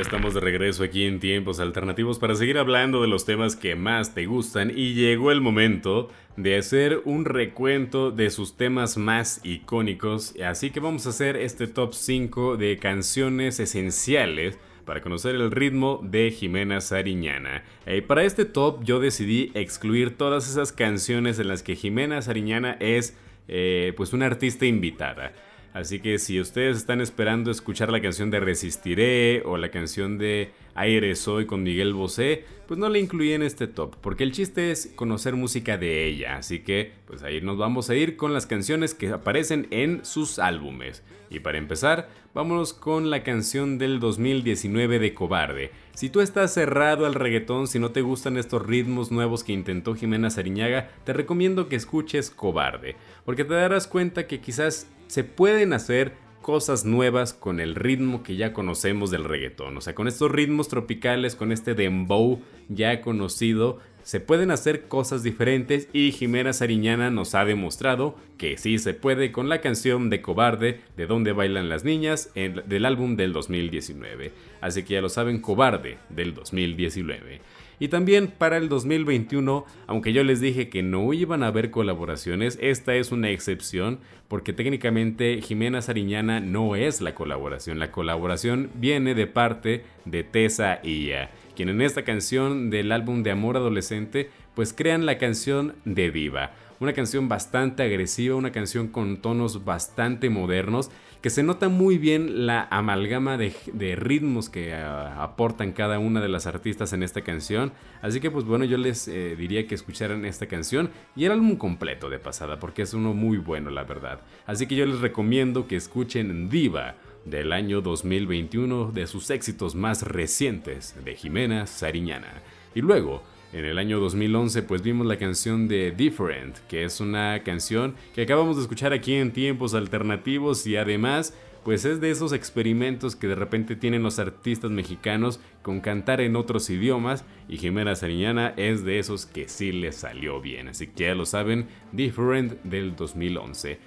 Estamos 0.00 0.32
de 0.32 0.40
regreso 0.40 0.82
aquí 0.82 1.04
en 1.04 1.20
Tiempos 1.20 1.60
Alternativos 1.60 2.18
para 2.18 2.34
seguir 2.34 2.56
hablando 2.56 3.02
de 3.02 3.08
los 3.08 3.26
temas 3.26 3.54
que 3.54 3.76
más 3.76 4.14
te 4.14 4.24
gustan 4.24 4.72
y 4.74 4.94
llegó 4.94 5.30
el 5.30 5.42
momento 5.42 6.08
de 6.36 6.56
hacer 6.56 7.02
un 7.04 7.26
recuento 7.26 8.10
de 8.10 8.30
sus 8.30 8.56
temas 8.56 8.96
más 8.96 9.40
icónicos, 9.44 10.34
así 10.42 10.70
que 10.70 10.80
vamos 10.80 11.06
a 11.06 11.10
hacer 11.10 11.36
este 11.36 11.66
top 11.66 11.92
5 11.92 12.56
de 12.56 12.78
canciones 12.78 13.60
esenciales 13.60 14.58
para 14.86 15.02
conocer 15.02 15.34
el 15.34 15.50
ritmo 15.50 16.00
de 16.02 16.30
Jimena 16.30 16.80
Sariñana. 16.80 17.62
Y 17.86 18.00
para 18.00 18.24
este 18.24 18.46
top 18.46 18.82
yo 18.82 19.00
decidí 19.00 19.52
excluir 19.54 20.16
todas 20.16 20.48
esas 20.48 20.72
canciones 20.72 21.38
en 21.38 21.48
las 21.48 21.62
que 21.62 21.76
Jimena 21.76 22.22
Sariñana 22.22 22.76
es 22.80 23.18
eh, 23.48 23.92
pues 23.96 24.14
una 24.14 24.26
artista 24.26 24.64
invitada. 24.64 25.34
Así 25.72 26.00
que 26.00 26.18
si 26.18 26.40
ustedes 26.40 26.76
están 26.76 27.00
esperando 27.00 27.50
escuchar 27.50 27.92
la 27.92 28.02
canción 28.02 28.30
de 28.30 28.40
Resistiré 28.40 29.42
o 29.44 29.56
la 29.56 29.70
canción 29.70 30.18
de 30.18 30.50
Aire 30.74 31.14
Soy 31.14 31.46
con 31.46 31.62
Miguel 31.62 31.94
Bosé, 31.94 32.44
pues 32.66 32.78
no 32.78 32.88
la 32.88 32.98
incluí 32.98 33.32
en 33.32 33.42
este 33.42 33.68
top, 33.68 33.94
porque 34.00 34.24
el 34.24 34.32
chiste 34.32 34.72
es 34.72 34.92
conocer 34.96 35.36
música 35.36 35.78
de 35.78 36.06
ella. 36.06 36.36
Así 36.36 36.60
que 36.60 36.92
pues 37.06 37.22
ahí 37.22 37.40
nos 37.40 37.56
vamos 37.56 37.88
a 37.88 37.94
ir 37.94 38.16
con 38.16 38.32
las 38.32 38.46
canciones 38.46 38.94
que 38.94 39.08
aparecen 39.10 39.68
en 39.70 40.04
sus 40.04 40.38
álbumes. 40.38 41.04
Y 41.30 41.38
para 41.40 41.58
empezar, 41.58 42.08
vámonos 42.34 42.72
con 42.74 43.08
la 43.08 43.22
canción 43.22 43.78
del 43.78 44.00
2019 44.00 44.98
de 44.98 45.14
Cobarde. 45.14 45.70
Si 45.94 46.10
tú 46.10 46.20
estás 46.20 46.52
cerrado 46.52 47.06
al 47.06 47.14
reggaetón, 47.14 47.68
si 47.68 47.78
no 47.78 47.92
te 47.92 48.02
gustan 48.02 48.36
estos 48.36 48.66
ritmos 48.66 49.12
nuevos 49.12 49.44
que 49.44 49.52
intentó 49.52 49.94
Jimena 49.94 50.28
Sariñaga, 50.28 50.90
te 51.04 51.12
recomiendo 51.12 51.68
que 51.68 51.76
escuches 51.76 52.30
Cobarde, 52.30 52.96
porque 53.24 53.44
te 53.44 53.54
darás 53.54 53.86
cuenta 53.86 54.26
que 54.26 54.40
quizás 54.40 54.88
se 55.06 55.22
pueden 55.22 55.72
hacer 55.72 56.14
cosas 56.42 56.84
nuevas 56.84 57.32
con 57.32 57.60
el 57.60 57.74
ritmo 57.74 58.22
que 58.22 58.34
ya 58.34 58.52
conocemos 58.52 59.10
del 59.10 59.24
reggaetón. 59.24 59.76
O 59.76 59.80
sea, 59.80 59.94
con 59.94 60.08
estos 60.08 60.30
ritmos 60.32 60.68
tropicales, 60.68 61.36
con 61.36 61.52
este 61.52 61.74
dembow 61.74 62.40
ya 62.68 63.00
conocido, 63.02 63.78
se 64.10 64.18
pueden 64.18 64.50
hacer 64.50 64.88
cosas 64.88 65.22
diferentes 65.22 65.88
y 65.92 66.10
Jimena 66.10 66.52
Sariñana 66.52 67.12
nos 67.12 67.36
ha 67.36 67.44
demostrado 67.44 68.16
que 68.38 68.58
sí 68.58 68.80
se 68.80 68.92
puede 68.92 69.30
con 69.30 69.48
la 69.48 69.60
canción 69.60 70.10
de 70.10 70.20
Cobarde, 70.20 70.80
de 70.96 71.06
donde 71.06 71.30
bailan 71.30 71.68
las 71.68 71.84
niñas, 71.84 72.32
del 72.34 72.86
álbum 72.86 73.14
del 73.14 73.32
2019. 73.32 74.32
Así 74.60 74.82
que 74.82 74.94
ya 74.94 75.00
lo 75.00 75.10
saben, 75.10 75.40
Cobarde 75.40 75.98
del 76.08 76.34
2019. 76.34 77.40
Y 77.78 77.86
también 77.86 78.26
para 78.26 78.56
el 78.56 78.68
2021, 78.68 79.64
aunque 79.86 80.12
yo 80.12 80.24
les 80.24 80.40
dije 80.40 80.68
que 80.68 80.82
no 80.82 81.12
iban 81.12 81.44
a 81.44 81.46
haber 81.46 81.70
colaboraciones, 81.70 82.58
esta 82.60 82.96
es 82.96 83.12
una 83.12 83.30
excepción 83.30 84.00
porque 84.26 84.52
técnicamente 84.52 85.40
Jimena 85.40 85.82
Sariñana 85.82 86.40
no 86.40 86.76
es 86.76 87.00
la 87.00 87.14
colaboración. 87.14 87.78
La 87.78 87.90
colaboración 87.90 88.70
viene 88.74 89.14
de 89.14 89.26
parte 89.26 89.84
de 90.04 90.24
Tessa 90.24 90.80
Ia, 90.82 91.30
quien 91.54 91.68
en 91.68 91.82
esta 91.82 92.02
canción 92.02 92.70
del 92.70 92.92
álbum 92.92 93.22
de 93.22 93.30
Amor 93.30 93.56
Adolescente 93.56 94.30
pues 94.54 94.72
crean 94.72 95.06
la 95.06 95.18
canción 95.18 95.74
de 95.84 96.10
Diva. 96.10 96.52
Una 96.80 96.92
canción 96.94 97.28
bastante 97.28 97.82
agresiva, 97.82 98.36
una 98.36 98.52
canción 98.52 98.88
con 98.88 99.18
tonos 99.18 99.64
bastante 99.64 100.30
modernos 100.30 100.90
que 101.20 101.28
se 101.28 101.42
nota 101.42 101.68
muy 101.68 101.98
bien 101.98 102.46
la 102.46 102.66
amalgama 102.70 103.36
de, 103.36 103.96
ritmos 103.96 104.48
que 104.48 104.72
ah, 104.72 105.22
aportan 105.22 105.72
cada 105.72 105.98
una 105.98 106.20
de 106.20 106.28
las 106.28 106.46
artistas 106.46 106.92
en 106.92 107.02
esta 107.02 107.20
canción. 107.20 107.72
Así 108.00 108.20
que 108.20 108.30
pues 108.30 108.46
bueno, 108.46 108.64
yo 108.64 108.78
les 108.78 109.06
eh, 109.08 109.36
diría 109.36 109.66
que 109.66 109.74
escucharan 109.74 110.24
esta 110.24 110.46
canción 110.46 110.90
y 111.14 111.26
el 111.26 111.32
álbum 111.32 111.56
completo 111.56 112.08
de 112.08 112.18
pasada, 112.18 112.58
porque 112.58 112.82
es 112.82 112.94
uno 112.94 113.12
muy 113.12 113.36
bueno, 113.36 113.70
la 113.70 113.84
verdad. 113.84 114.20
Así 114.46 114.66
que 114.66 114.76
yo 114.76 114.86
les 114.86 115.00
recomiendo 115.00 115.66
que 115.66 115.76
escuchen 115.76 116.48
Diva 116.48 116.94
del 117.24 117.52
año 117.52 117.80
2021 117.80 118.92
de 118.92 119.06
sus 119.06 119.30
éxitos 119.30 119.74
más 119.74 120.02
recientes 120.02 120.94
de 121.04 121.14
Jimena 121.14 121.66
Sariñana. 121.66 122.42
Y 122.74 122.80
luego 122.80 123.22
en 123.52 123.64
el 123.64 123.78
año 123.78 123.98
2011 124.00 124.62
pues 124.62 124.82
vimos 124.82 125.06
la 125.06 125.18
canción 125.18 125.66
de 125.68 125.90
Different, 125.90 126.58
que 126.68 126.84
es 126.84 127.00
una 127.00 127.42
canción 127.42 127.94
que 128.14 128.22
acabamos 128.22 128.56
de 128.56 128.62
escuchar 128.62 128.92
aquí 128.92 129.14
en 129.14 129.32
tiempos 129.32 129.74
alternativos 129.74 130.66
y 130.66 130.76
además 130.76 131.34
pues 131.64 131.84
es 131.84 132.00
de 132.00 132.10
esos 132.10 132.32
experimentos 132.32 133.16
que 133.16 133.28
de 133.28 133.34
repente 133.34 133.76
tienen 133.76 134.02
los 134.02 134.18
artistas 134.18 134.70
mexicanos 134.70 135.40
con 135.62 135.80
cantar 135.80 136.20
en 136.20 136.36
otros 136.36 136.70
idiomas 136.70 137.24
y 137.48 137.58
Jimena 137.58 137.94
Sariñana 137.94 138.54
es 138.56 138.84
de 138.84 138.98
esos 138.98 139.26
que 139.26 139.48
sí 139.48 139.72
le 139.72 139.92
salió 139.92 140.40
bien, 140.40 140.68
así 140.68 140.86
que 140.86 141.04
ya 141.04 141.14
lo 141.14 141.26
saben, 141.26 141.68
Different 141.92 142.62
del 142.62 142.96
2011. 142.96 143.78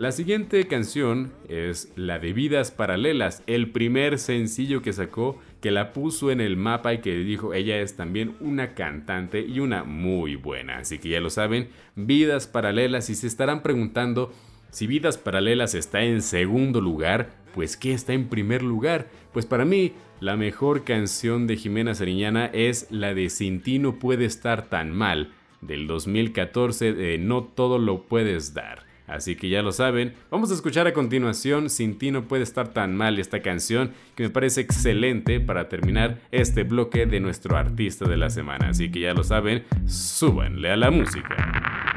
La 0.00 0.12
siguiente 0.12 0.66
canción 0.66 1.30
es 1.50 1.92
la 1.94 2.18
de 2.18 2.32
Vidas 2.32 2.70
Paralelas, 2.70 3.42
el 3.46 3.70
primer 3.70 4.18
sencillo 4.18 4.80
que 4.80 4.94
sacó, 4.94 5.38
que 5.60 5.70
la 5.70 5.92
puso 5.92 6.30
en 6.30 6.40
el 6.40 6.56
mapa 6.56 6.94
y 6.94 7.02
que 7.02 7.14
dijo 7.16 7.52
ella 7.52 7.78
es 7.82 7.96
también 7.96 8.34
una 8.40 8.72
cantante 8.72 9.44
y 9.46 9.60
una 9.60 9.84
muy 9.84 10.36
buena. 10.36 10.78
Así 10.78 10.98
que 10.98 11.10
ya 11.10 11.20
lo 11.20 11.28
saben, 11.28 11.68
Vidas 11.96 12.46
Paralelas 12.46 13.10
y 13.10 13.14
se 13.14 13.26
estarán 13.26 13.62
preguntando 13.62 14.32
si 14.70 14.86
Vidas 14.86 15.18
Paralelas 15.18 15.74
está 15.74 16.00
en 16.00 16.22
segundo 16.22 16.80
lugar, 16.80 17.32
pues 17.52 17.76
¿qué 17.76 17.92
está 17.92 18.14
en 18.14 18.30
primer 18.30 18.62
lugar? 18.62 19.06
Pues 19.34 19.44
para 19.44 19.66
mí, 19.66 19.92
la 20.18 20.34
mejor 20.38 20.84
canción 20.84 21.46
de 21.46 21.58
Jimena 21.58 21.94
Sariñana 21.94 22.46
es 22.46 22.86
la 22.90 23.12
de 23.12 23.28
Sin 23.28 23.60
ti 23.60 23.78
no 23.78 23.98
puede 23.98 24.24
estar 24.24 24.70
tan 24.70 24.92
mal, 24.92 25.34
del 25.60 25.86
2014 25.86 26.94
de 26.94 27.18
No 27.18 27.44
todo 27.44 27.78
lo 27.78 28.04
puedes 28.04 28.54
dar. 28.54 28.88
Así 29.10 29.36
que 29.36 29.48
ya 29.48 29.62
lo 29.62 29.72
saben, 29.72 30.14
vamos 30.30 30.50
a 30.50 30.54
escuchar 30.54 30.86
a 30.86 30.92
continuación 30.92 31.68
Sin 31.68 31.98
ti 31.98 32.10
no 32.10 32.28
puede 32.28 32.42
estar 32.42 32.68
tan 32.68 32.96
mal 32.96 33.18
esta 33.18 33.42
canción 33.42 33.92
que 34.14 34.24
me 34.24 34.30
parece 34.30 34.60
excelente 34.60 35.40
para 35.40 35.68
terminar 35.68 36.20
este 36.30 36.62
bloque 36.62 37.06
de 37.06 37.20
nuestro 37.20 37.56
artista 37.56 38.08
de 38.08 38.16
la 38.16 38.30
semana. 38.30 38.70
Así 38.70 38.90
que 38.90 39.00
ya 39.00 39.14
lo 39.14 39.24
saben, 39.24 39.64
súbanle 39.86 40.70
a 40.70 40.76
la 40.76 40.90
música. 40.90 41.89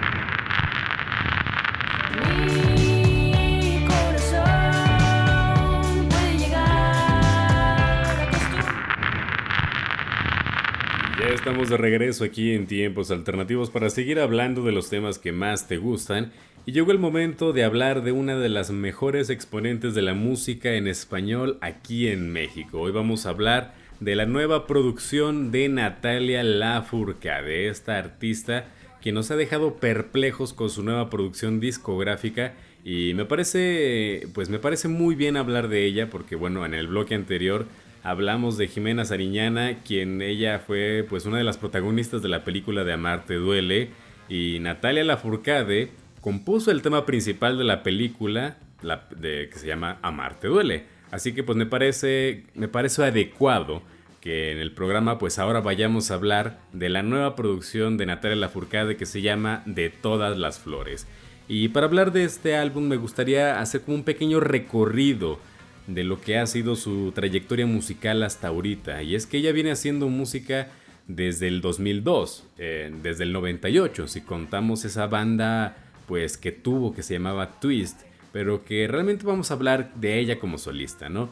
Estamos 11.43 11.67
de 11.67 11.75
regreso 11.75 12.23
aquí 12.23 12.53
en 12.53 12.67
Tiempos 12.67 13.11
Alternativos 13.11 13.69
para 13.69 13.89
seguir 13.89 14.17
hablando 14.17 14.63
de 14.63 14.71
los 14.71 14.89
temas 14.89 15.19
que 15.19 15.33
más 15.33 15.67
te 15.67 15.75
gustan 15.75 16.31
y 16.65 16.71
llegó 16.71 16.93
el 16.93 16.99
momento 16.99 17.51
de 17.51 17.65
hablar 17.65 18.01
de 18.01 18.13
una 18.13 18.37
de 18.37 18.47
las 18.47 18.71
mejores 18.71 19.29
exponentes 19.29 19.93
de 19.93 20.03
la 20.03 20.13
música 20.13 20.75
en 20.75 20.87
español 20.87 21.57
aquí 21.59 22.07
en 22.07 22.31
México. 22.31 22.79
Hoy 22.79 22.93
vamos 22.93 23.25
a 23.25 23.31
hablar 23.31 23.73
de 23.99 24.15
la 24.15 24.25
nueva 24.25 24.67
producción 24.67 25.51
de 25.51 25.67
Natalia 25.67 26.43
Lafourcade, 26.43 27.67
esta 27.67 27.97
artista 27.97 28.67
que 29.01 29.11
nos 29.11 29.29
ha 29.29 29.35
dejado 29.35 29.75
perplejos 29.75 30.53
con 30.53 30.69
su 30.69 30.81
nueva 30.81 31.09
producción 31.09 31.59
discográfica 31.59 32.53
y 32.85 33.13
me 33.15 33.25
parece 33.25 34.29
pues 34.33 34.47
me 34.47 34.59
parece 34.59 34.87
muy 34.87 35.15
bien 35.15 35.35
hablar 35.35 35.67
de 35.67 35.83
ella 35.83 36.09
porque 36.09 36.37
bueno, 36.37 36.65
en 36.65 36.73
el 36.73 36.87
bloque 36.87 37.15
anterior 37.15 37.65
hablamos 38.03 38.57
de 38.57 38.67
Jimena 38.67 39.05
Sariñana, 39.05 39.79
quien 39.79 40.21
ella 40.21 40.59
fue 40.59 41.05
pues 41.09 41.25
una 41.25 41.37
de 41.37 41.45
las 41.45 41.57
protagonistas 41.57 42.21
de 42.21 42.29
la 42.29 42.43
película 42.43 42.83
de 42.83 42.93
Amarte 42.93 43.35
duele 43.35 43.89
y 44.29 44.59
Natalia 44.59 45.03
Lafourcade 45.03 45.91
compuso 46.21 46.69
el 46.69 46.81
tema 46.81 47.05
principal 47.05 47.57
de 47.57 47.63
la 47.63 47.81
película 47.81 48.57
la, 48.81 49.07
de, 49.15 49.49
que 49.49 49.57
se 49.57 49.67
llama 49.67 49.99
Amarte 50.01 50.47
duele. 50.47 50.85
Así 51.11 51.33
que 51.33 51.43
pues 51.43 51.57
me 51.57 51.65
parece 51.65 52.43
me 52.55 52.67
parece 52.67 53.03
adecuado 53.03 53.81
que 54.19 54.51
en 54.51 54.57
el 54.57 54.73
programa 54.73 55.17
pues 55.17 55.39
ahora 55.39 55.61
vayamos 55.61 56.11
a 56.11 56.15
hablar 56.15 56.59
de 56.73 56.89
la 56.89 57.03
nueva 57.03 57.35
producción 57.35 57.97
de 57.97 58.05
Natalia 58.05 58.35
Lafourcade 58.35 58.97
que 58.97 59.05
se 59.05 59.21
llama 59.21 59.63
De 59.65 59.89
todas 59.89 60.37
las 60.37 60.59
flores. 60.59 61.07
Y 61.47 61.69
para 61.69 61.87
hablar 61.87 62.11
de 62.11 62.23
este 62.23 62.55
álbum 62.55 62.85
me 62.85 62.97
gustaría 62.97 63.59
hacer 63.59 63.81
como 63.81 63.95
un 63.95 64.03
pequeño 64.03 64.39
recorrido 64.39 65.39
de 65.87 66.03
lo 66.03 66.21
que 66.21 66.37
ha 66.37 66.47
sido 66.47 66.75
su 66.75 67.11
trayectoria 67.13 67.65
musical 67.65 68.23
hasta 68.23 68.47
ahorita. 68.47 69.03
Y 69.03 69.15
es 69.15 69.25
que 69.25 69.37
ella 69.37 69.51
viene 69.51 69.71
haciendo 69.71 70.07
música 70.09 70.69
desde 71.07 71.47
el 71.47 71.61
2002, 71.61 72.45
eh, 72.57 72.93
desde 73.01 73.23
el 73.23 73.33
98, 73.33 74.07
si 74.07 74.21
contamos 74.21 74.85
esa 74.85 75.07
banda 75.07 75.75
pues 76.07 76.37
que 76.37 76.51
tuvo 76.51 76.93
que 76.93 77.03
se 77.03 77.13
llamaba 77.13 77.59
Twist, 77.59 78.01
pero 78.31 78.65
que 78.65 78.87
realmente 78.87 79.25
vamos 79.25 79.51
a 79.51 79.53
hablar 79.55 79.93
de 79.95 80.19
ella 80.19 80.39
como 80.39 80.57
solista, 80.57 81.09
¿no? 81.09 81.29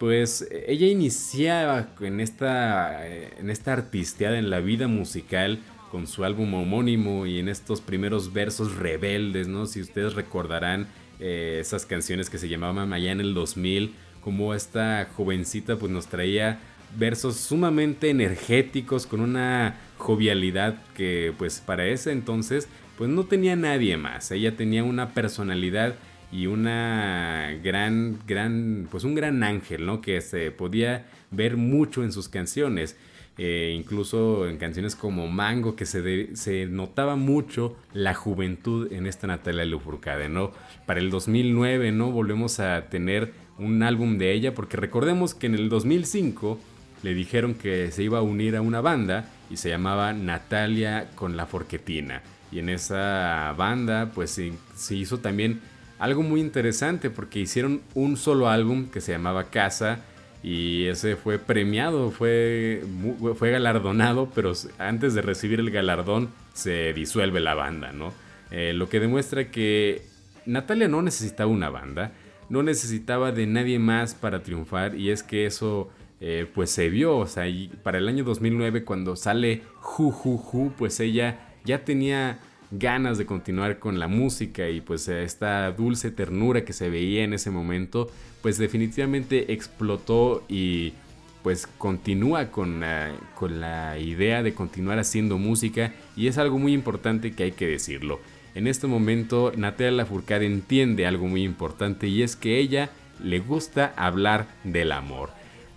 Pues 0.00 0.48
ella 0.66 0.86
iniciaba 0.86 1.88
en 2.00 2.20
esta, 2.20 3.06
eh, 3.06 3.32
en 3.38 3.50
esta 3.50 3.72
artisteada 3.72 4.38
en 4.38 4.50
la 4.50 4.60
vida 4.60 4.88
musical 4.88 5.60
con 5.90 6.06
su 6.06 6.24
álbum 6.24 6.52
homónimo 6.54 7.26
y 7.26 7.38
en 7.38 7.48
estos 7.48 7.80
primeros 7.80 8.32
versos 8.32 8.74
rebeldes, 8.76 9.46
¿no? 9.46 9.66
Si 9.66 9.80
ustedes 9.80 10.14
recordarán, 10.14 10.88
eh, 11.20 11.58
esas 11.60 11.86
canciones 11.86 12.30
que 12.30 12.38
se 12.38 12.48
llamaban 12.48 12.92
allá 12.92 13.12
el 13.12 13.34
2000, 13.34 13.94
como 14.20 14.54
esta 14.54 15.08
jovencita 15.16 15.76
pues 15.76 15.92
nos 15.92 16.06
traía 16.06 16.60
versos 16.96 17.36
sumamente 17.36 18.10
energéticos 18.10 19.06
con 19.06 19.20
una 19.20 19.76
jovialidad 19.98 20.82
que 20.94 21.32
pues 21.36 21.60
para 21.60 21.86
ese 21.86 22.12
entonces 22.12 22.68
pues 22.96 23.10
no 23.10 23.24
tenía 23.24 23.56
nadie 23.56 23.96
más. 23.96 24.30
Ella 24.30 24.56
tenía 24.56 24.84
una 24.84 25.10
personalidad 25.14 25.94
y 26.32 26.46
una 26.46 27.56
gran, 27.62 28.18
gran, 28.26 28.88
pues 28.90 29.04
un 29.04 29.14
gran 29.14 29.42
ángel, 29.42 29.86
¿no? 29.86 30.00
Que 30.00 30.20
se 30.20 30.50
podía 30.50 31.06
ver 31.30 31.56
mucho 31.56 32.02
en 32.02 32.12
sus 32.12 32.28
canciones. 32.28 32.96
Eh, 33.36 33.74
incluso 33.76 34.48
en 34.48 34.58
canciones 34.58 34.94
como 34.94 35.26
Mango, 35.26 35.74
que 35.74 35.86
se, 35.86 36.36
se, 36.36 36.66
notaba 36.66 37.16
mucho 37.16 37.76
la 37.92 38.14
juventud 38.14 38.92
en 38.92 39.06
esta 39.06 39.26
Natalia 39.26 39.64
Lafourcade, 39.64 40.28
¿no? 40.28 40.52
Para 40.86 41.00
el 41.00 41.10
2009, 41.10 41.90
¿no? 41.90 42.12
Volvemos 42.12 42.60
a 42.60 42.88
tener 42.88 43.32
un 43.58 43.82
álbum 43.82 44.18
de 44.18 44.32
ella, 44.32 44.54
porque 44.54 44.76
recordemos 44.76 45.34
que 45.34 45.46
en 45.46 45.56
el 45.56 45.68
2005 45.68 46.60
le 47.02 47.12
dijeron 47.12 47.54
que 47.54 47.90
se 47.90 48.04
iba 48.04 48.18
a 48.18 48.22
unir 48.22 48.54
a 48.54 48.62
una 48.62 48.80
banda 48.80 49.28
y 49.50 49.56
se 49.56 49.68
llamaba 49.68 50.12
Natalia 50.12 51.10
con 51.16 51.36
la 51.36 51.46
Forquetina. 51.46 52.22
Y 52.52 52.60
en 52.60 52.68
esa 52.68 53.52
banda, 53.58 54.12
pues 54.14 54.40
se 54.76 54.94
hizo 54.94 55.18
también 55.18 55.60
algo 55.98 56.22
muy 56.22 56.40
interesante, 56.40 57.10
porque 57.10 57.40
hicieron 57.40 57.82
un 57.94 58.16
solo 58.16 58.48
álbum 58.48 58.86
que 58.86 59.00
se 59.00 59.12
llamaba 59.12 59.44
Casa, 59.44 60.00
y 60.44 60.88
ese 60.88 61.16
fue 61.16 61.38
premiado, 61.38 62.10
fue, 62.10 62.82
fue 63.34 63.50
galardonado, 63.50 64.28
pero 64.34 64.52
antes 64.76 65.14
de 65.14 65.22
recibir 65.22 65.58
el 65.58 65.70
galardón 65.70 66.28
se 66.52 66.92
disuelve 66.92 67.40
la 67.40 67.54
banda, 67.54 67.92
¿no? 67.92 68.12
Eh, 68.50 68.74
lo 68.74 68.90
que 68.90 69.00
demuestra 69.00 69.50
que 69.50 70.02
Natalia 70.44 70.86
no 70.86 71.00
necesitaba 71.00 71.50
una 71.50 71.70
banda, 71.70 72.12
no 72.50 72.62
necesitaba 72.62 73.32
de 73.32 73.46
nadie 73.46 73.78
más 73.78 74.14
para 74.14 74.42
triunfar 74.42 74.96
y 74.96 75.08
es 75.08 75.22
que 75.22 75.46
eso 75.46 75.90
eh, 76.20 76.46
pues 76.54 76.70
se 76.70 76.90
vio, 76.90 77.16
o 77.16 77.26
sea, 77.26 77.44
para 77.82 77.96
el 77.96 78.06
año 78.06 78.22
2009 78.22 78.84
cuando 78.84 79.16
sale 79.16 79.62
Ju 79.80 80.10
Ju 80.10 80.36
Ju, 80.36 80.72
pues 80.76 81.00
ella 81.00 81.38
ya 81.64 81.86
tenía 81.86 82.38
ganas 82.78 83.18
de 83.18 83.26
continuar 83.26 83.78
con 83.78 83.98
la 83.98 84.08
música 84.08 84.68
y 84.68 84.80
pues 84.80 85.08
esta 85.08 85.70
dulce 85.72 86.10
ternura 86.10 86.64
que 86.64 86.72
se 86.72 86.90
veía 86.90 87.24
en 87.24 87.32
ese 87.32 87.50
momento 87.50 88.10
pues 88.42 88.58
definitivamente 88.58 89.52
explotó 89.52 90.44
y 90.48 90.92
pues 91.42 91.66
continúa 91.66 92.50
con 92.50 92.80
la, 92.80 93.12
con 93.34 93.60
la 93.60 93.98
idea 93.98 94.42
de 94.42 94.54
continuar 94.54 94.98
haciendo 94.98 95.38
música 95.38 95.92
y 96.16 96.26
es 96.26 96.38
algo 96.38 96.58
muy 96.58 96.72
importante 96.72 97.32
que 97.32 97.44
hay 97.44 97.52
que 97.52 97.66
decirlo. 97.66 98.20
En 98.54 98.66
este 98.66 98.86
momento 98.86 99.52
Natalia 99.56 99.92
Lafourcade 99.92 100.46
entiende 100.46 101.06
algo 101.06 101.26
muy 101.26 101.42
importante 101.42 102.06
y 102.06 102.22
es 102.22 102.36
que 102.36 102.58
ella 102.58 102.90
le 103.22 103.40
gusta 103.40 103.92
hablar 103.96 104.46
del 104.64 104.92
amor. 104.92 105.30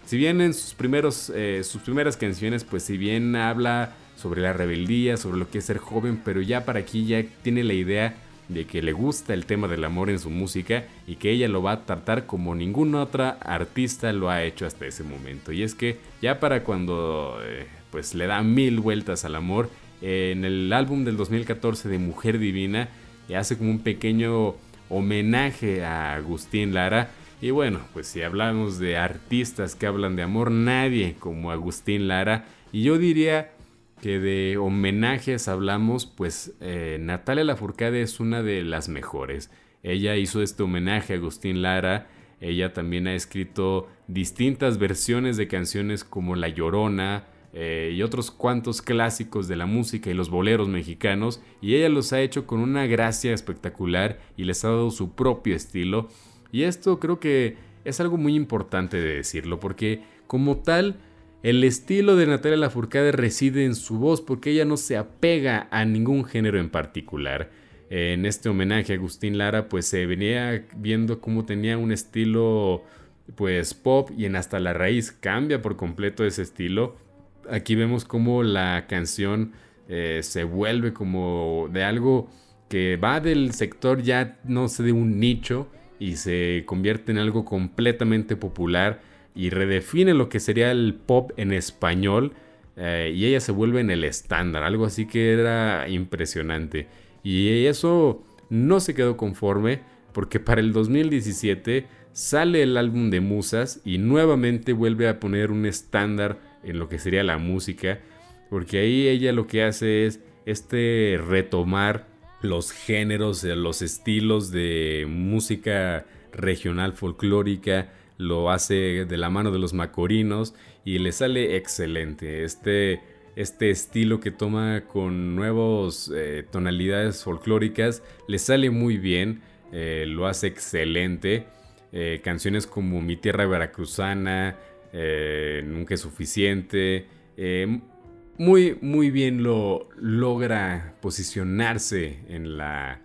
Si 0.05 0.17
bien 0.17 0.39
en 0.39 0.53
sus, 0.53 0.73
primeros, 0.73 1.31
eh, 1.35 1.61
sus 1.63 1.81
primeras 1.81 2.15
canciones, 2.15 2.63
pues 2.63 2.83
si 2.83 2.97
bien 2.97 3.35
habla 3.35 3.93
sobre 4.17 4.41
la 4.41 4.51
rebeldía, 4.51 5.15
sobre 5.15 5.37
lo 5.37 5.49
que 5.49 5.59
es 5.59 5.65
ser 5.65 5.77
joven, 5.77 6.19
pero 6.25 6.41
ya 6.41 6.65
para 6.65 6.79
aquí 6.79 7.05
ya 7.05 7.23
tiene 7.43 7.63
la 7.63 7.73
idea 7.73 8.15
de 8.49 8.65
que 8.65 8.81
le 8.81 8.93
gusta 8.93 9.33
el 9.33 9.45
tema 9.45 9.67
del 9.67 9.83
amor 9.83 10.09
en 10.09 10.19
su 10.19 10.29
música 10.29 10.85
y 11.05 11.15
que 11.15 11.31
ella 11.31 11.47
lo 11.47 11.61
va 11.61 11.73
a 11.73 11.85
tratar 11.85 12.25
como 12.25 12.55
ninguna 12.55 13.01
otra 13.01 13.37
artista 13.41 14.11
lo 14.13 14.29
ha 14.29 14.43
hecho 14.43 14.65
hasta 14.65 14.85
ese 14.85 15.03
momento. 15.03 15.51
Y 15.51 15.63
es 15.63 15.75
que 15.75 15.99
ya 16.21 16.39
para 16.39 16.63
cuando 16.63 17.39
eh, 17.43 17.67
pues 17.91 18.15
le 18.15 18.27
da 18.27 18.41
mil 18.41 18.79
vueltas 18.79 19.25
al 19.25 19.35
amor, 19.35 19.69
en 20.01 20.45
el 20.45 20.71
álbum 20.73 21.03
del 21.05 21.17
2014 21.17 21.89
de 21.89 21.97
Mujer 21.97 22.37
Divina, 22.37 22.89
hace 23.35 23.57
como 23.57 23.71
un 23.71 23.79
pequeño 23.79 24.55
homenaje 24.89 25.83
a 25.83 26.13
Agustín 26.15 26.73
Lara. 26.73 27.09
Y 27.41 27.51
bueno, 27.51 27.81
pues 27.93 28.07
si 28.07 28.21
hablamos 28.21 28.79
de 28.79 28.97
artistas 28.97 29.75
que 29.75 29.87
hablan 29.87 30.15
de 30.15 30.23
amor, 30.23 30.51
nadie 30.51 31.15
como 31.19 31.51
Agustín 31.51 32.07
Lara. 32.07 32.45
Y 32.71 32.83
yo 32.83 32.97
diría 32.97 33.51
que 34.01 34.19
de 34.19 34.57
homenajes 34.57 35.47
hablamos, 35.47 36.05
pues 36.05 36.55
eh, 36.61 36.97
Natalia 36.99 37.43
Lafourcade 37.43 38.01
es 38.01 38.19
una 38.19 38.43
de 38.43 38.63
las 38.63 38.89
mejores. 38.89 39.51
Ella 39.83 40.15
hizo 40.15 40.41
este 40.41 40.63
homenaje 40.63 41.13
a 41.13 41.17
Agustín 41.17 41.61
Lara. 41.61 42.07
Ella 42.39 42.73
también 42.73 43.07
ha 43.07 43.15
escrito 43.15 43.87
distintas 44.07 44.77
versiones 44.77 45.37
de 45.37 45.47
canciones 45.47 46.03
como 46.03 46.35
La 46.35 46.49
Llorona 46.49 47.25
eh, 47.53 47.93
y 47.95 48.03
otros 48.03 48.29
cuantos 48.29 48.81
clásicos 48.81 49.47
de 49.47 49.55
la 49.55 49.65
música 49.65 50.09
y 50.09 50.13
los 50.13 50.29
boleros 50.29 50.67
mexicanos. 50.67 51.41
Y 51.61 51.75
ella 51.75 51.89
los 51.89 52.13
ha 52.13 52.21
hecho 52.21 52.45
con 52.45 52.59
una 52.59 52.85
gracia 52.85 53.33
espectacular 53.33 54.19
y 54.35 54.43
les 54.43 54.63
ha 54.63 54.69
dado 54.69 54.91
su 54.91 55.15
propio 55.15 55.55
estilo. 55.55 56.09
Y 56.51 56.63
esto 56.63 56.99
creo 56.99 57.19
que 57.19 57.57
es 57.83 57.99
algo 57.99 58.17
muy 58.17 58.35
importante 58.35 58.97
de 58.97 59.15
decirlo 59.15 59.59
porque 59.59 60.03
como 60.27 60.57
tal 60.57 60.97
el 61.49 61.63
estilo 61.63 62.17
de 62.17 62.27
Natalia 62.27 62.57
Lafourcade 62.57 63.13
reside 63.13 63.63
en 63.63 63.73
su 63.73 63.99
voz 63.99 64.19
porque 64.19 64.51
ella 64.51 64.65
no 64.65 64.75
se 64.75 64.97
apega 64.97 65.69
a 65.71 65.85
ningún 65.85 66.25
género 66.25 66.59
en 66.59 66.69
particular. 66.69 67.49
en 67.89 68.25
este 68.25 68.49
homenaje 68.49 68.91
a 68.91 68.97
Agustín 68.97 69.37
Lara, 69.37 69.69
pues 69.69 69.85
se 69.85 70.05
venía 70.05 70.65
viendo 70.75 71.21
cómo 71.21 71.45
tenía 71.45 71.77
un 71.77 71.93
estilo 71.93 72.83
pues 73.35 73.73
pop 73.73 74.09
y 74.17 74.25
en 74.25 74.35
Hasta 74.35 74.59
la 74.59 74.73
Raíz 74.73 75.13
cambia 75.13 75.61
por 75.61 75.77
completo 75.77 76.25
ese 76.25 76.41
estilo. 76.41 76.97
Aquí 77.49 77.75
vemos 77.75 78.03
cómo 78.03 78.43
la 78.43 78.85
canción 78.89 79.53
eh, 79.87 80.19
se 80.23 80.43
vuelve 80.43 80.91
como 80.91 81.69
de 81.71 81.85
algo 81.85 82.29
que 82.67 82.97
va 82.97 83.21
del 83.21 83.53
sector 83.53 84.01
ya 84.01 84.37
no 84.43 84.67
sé 84.67 84.83
de 84.83 84.91
un 84.91 85.17
nicho 85.17 85.69
y 85.97 86.17
se 86.17 86.63
convierte 86.65 87.13
en 87.13 87.19
algo 87.19 87.45
completamente 87.45 88.35
popular 88.35 88.99
y 89.37 89.51
redefine 89.51 90.15
lo 90.15 90.29
que 90.29 90.39
sería 90.39 90.71
el 90.71 90.95
pop 90.95 91.31
en 91.37 91.53
español 91.53 92.33
eh, 92.75 93.13
y 93.15 93.25
ella 93.25 93.39
se 93.39 93.51
vuelve 93.51 93.81
en 93.81 93.91
el 93.91 94.03
estándar, 94.03 94.63
algo 94.63 94.85
así 94.85 95.05
que 95.05 95.31
era 95.31 95.87
impresionante. 95.87 96.87
Y 97.23 97.65
eso 97.65 98.23
no 98.49 98.79
se 98.79 98.95
quedó 98.95 99.15
conforme 99.15 99.81
porque 100.11 100.39
para 100.39 100.59
el 100.59 100.73
2017 100.73 101.85
sale 102.13 102.63
el 102.63 102.77
álbum 102.77 103.11
de 103.11 103.21
Musas 103.21 103.79
y 103.85 103.99
nuevamente 103.99 104.73
vuelve 104.73 105.07
a 105.07 105.19
poner 105.19 105.51
un 105.51 105.67
estándar 105.67 106.39
en 106.63 106.79
lo 106.79 106.89
que 106.89 106.97
sería 106.97 107.23
la 107.23 107.37
música, 107.37 107.99
porque 108.49 108.79
ahí 108.79 109.07
ella 109.07 109.31
lo 109.33 109.45
que 109.45 109.63
hace 109.63 110.07
es 110.07 110.19
este 110.47 111.19
retomar 111.23 112.07
los 112.41 112.71
géneros, 112.71 113.43
los 113.43 113.83
estilos 113.83 114.49
de 114.49 115.05
música 115.07 116.05
regional 116.31 116.93
folclórica, 116.93 117.91
lo 118.17 118.51
hace 118.51 119.05
de 119.05 119.17
la 119.17 119.29
mano 119.29 119.51
de 119.51 119.59
los 119.59 119.73
macorinos 119.73 120.55
y 120.83 120.99
le 120.99 121.11
sale 121.11 121.55
excelente. 121.55 122.43
Este 122.43 123.01
este 123.37 123.69
estilo 123.69 124.19
que 124.19 124.31
toma 124.31 124.85
con 124.87 125.35
nuevas 125.35 126.11
eh, 126.13 126.43
tonalidades 126.51 127.23
folclóricas, 127.23 128.01
le 128.27 128.39
sale 128.39 128.71
muy 128.71 128.97
bien, 128.97 129.41
eh, 129.71 130.05
lo 130.07 130.25
hace 130.25 130.47
excelente. 130.47 131.45
Eh, 131.91 132.19
canciones 132.23 132.65
como 132.65 132.99
Mi 132.99 133.15
Tierra 133.15 133.45
Veracruzana, 133.45 134.57
Nunca 134.91 135.93
es 135.93 136.01
Suficiente, 136.01 137.05
muy, 138.39 138.79
muy 138.81 139.11
bien 139.11 139.43
lo 139.43 139.87
logra 139.97 140.95
posicionarse 141.01 142.21
en 142.29 142.57
la, 142.57 143.01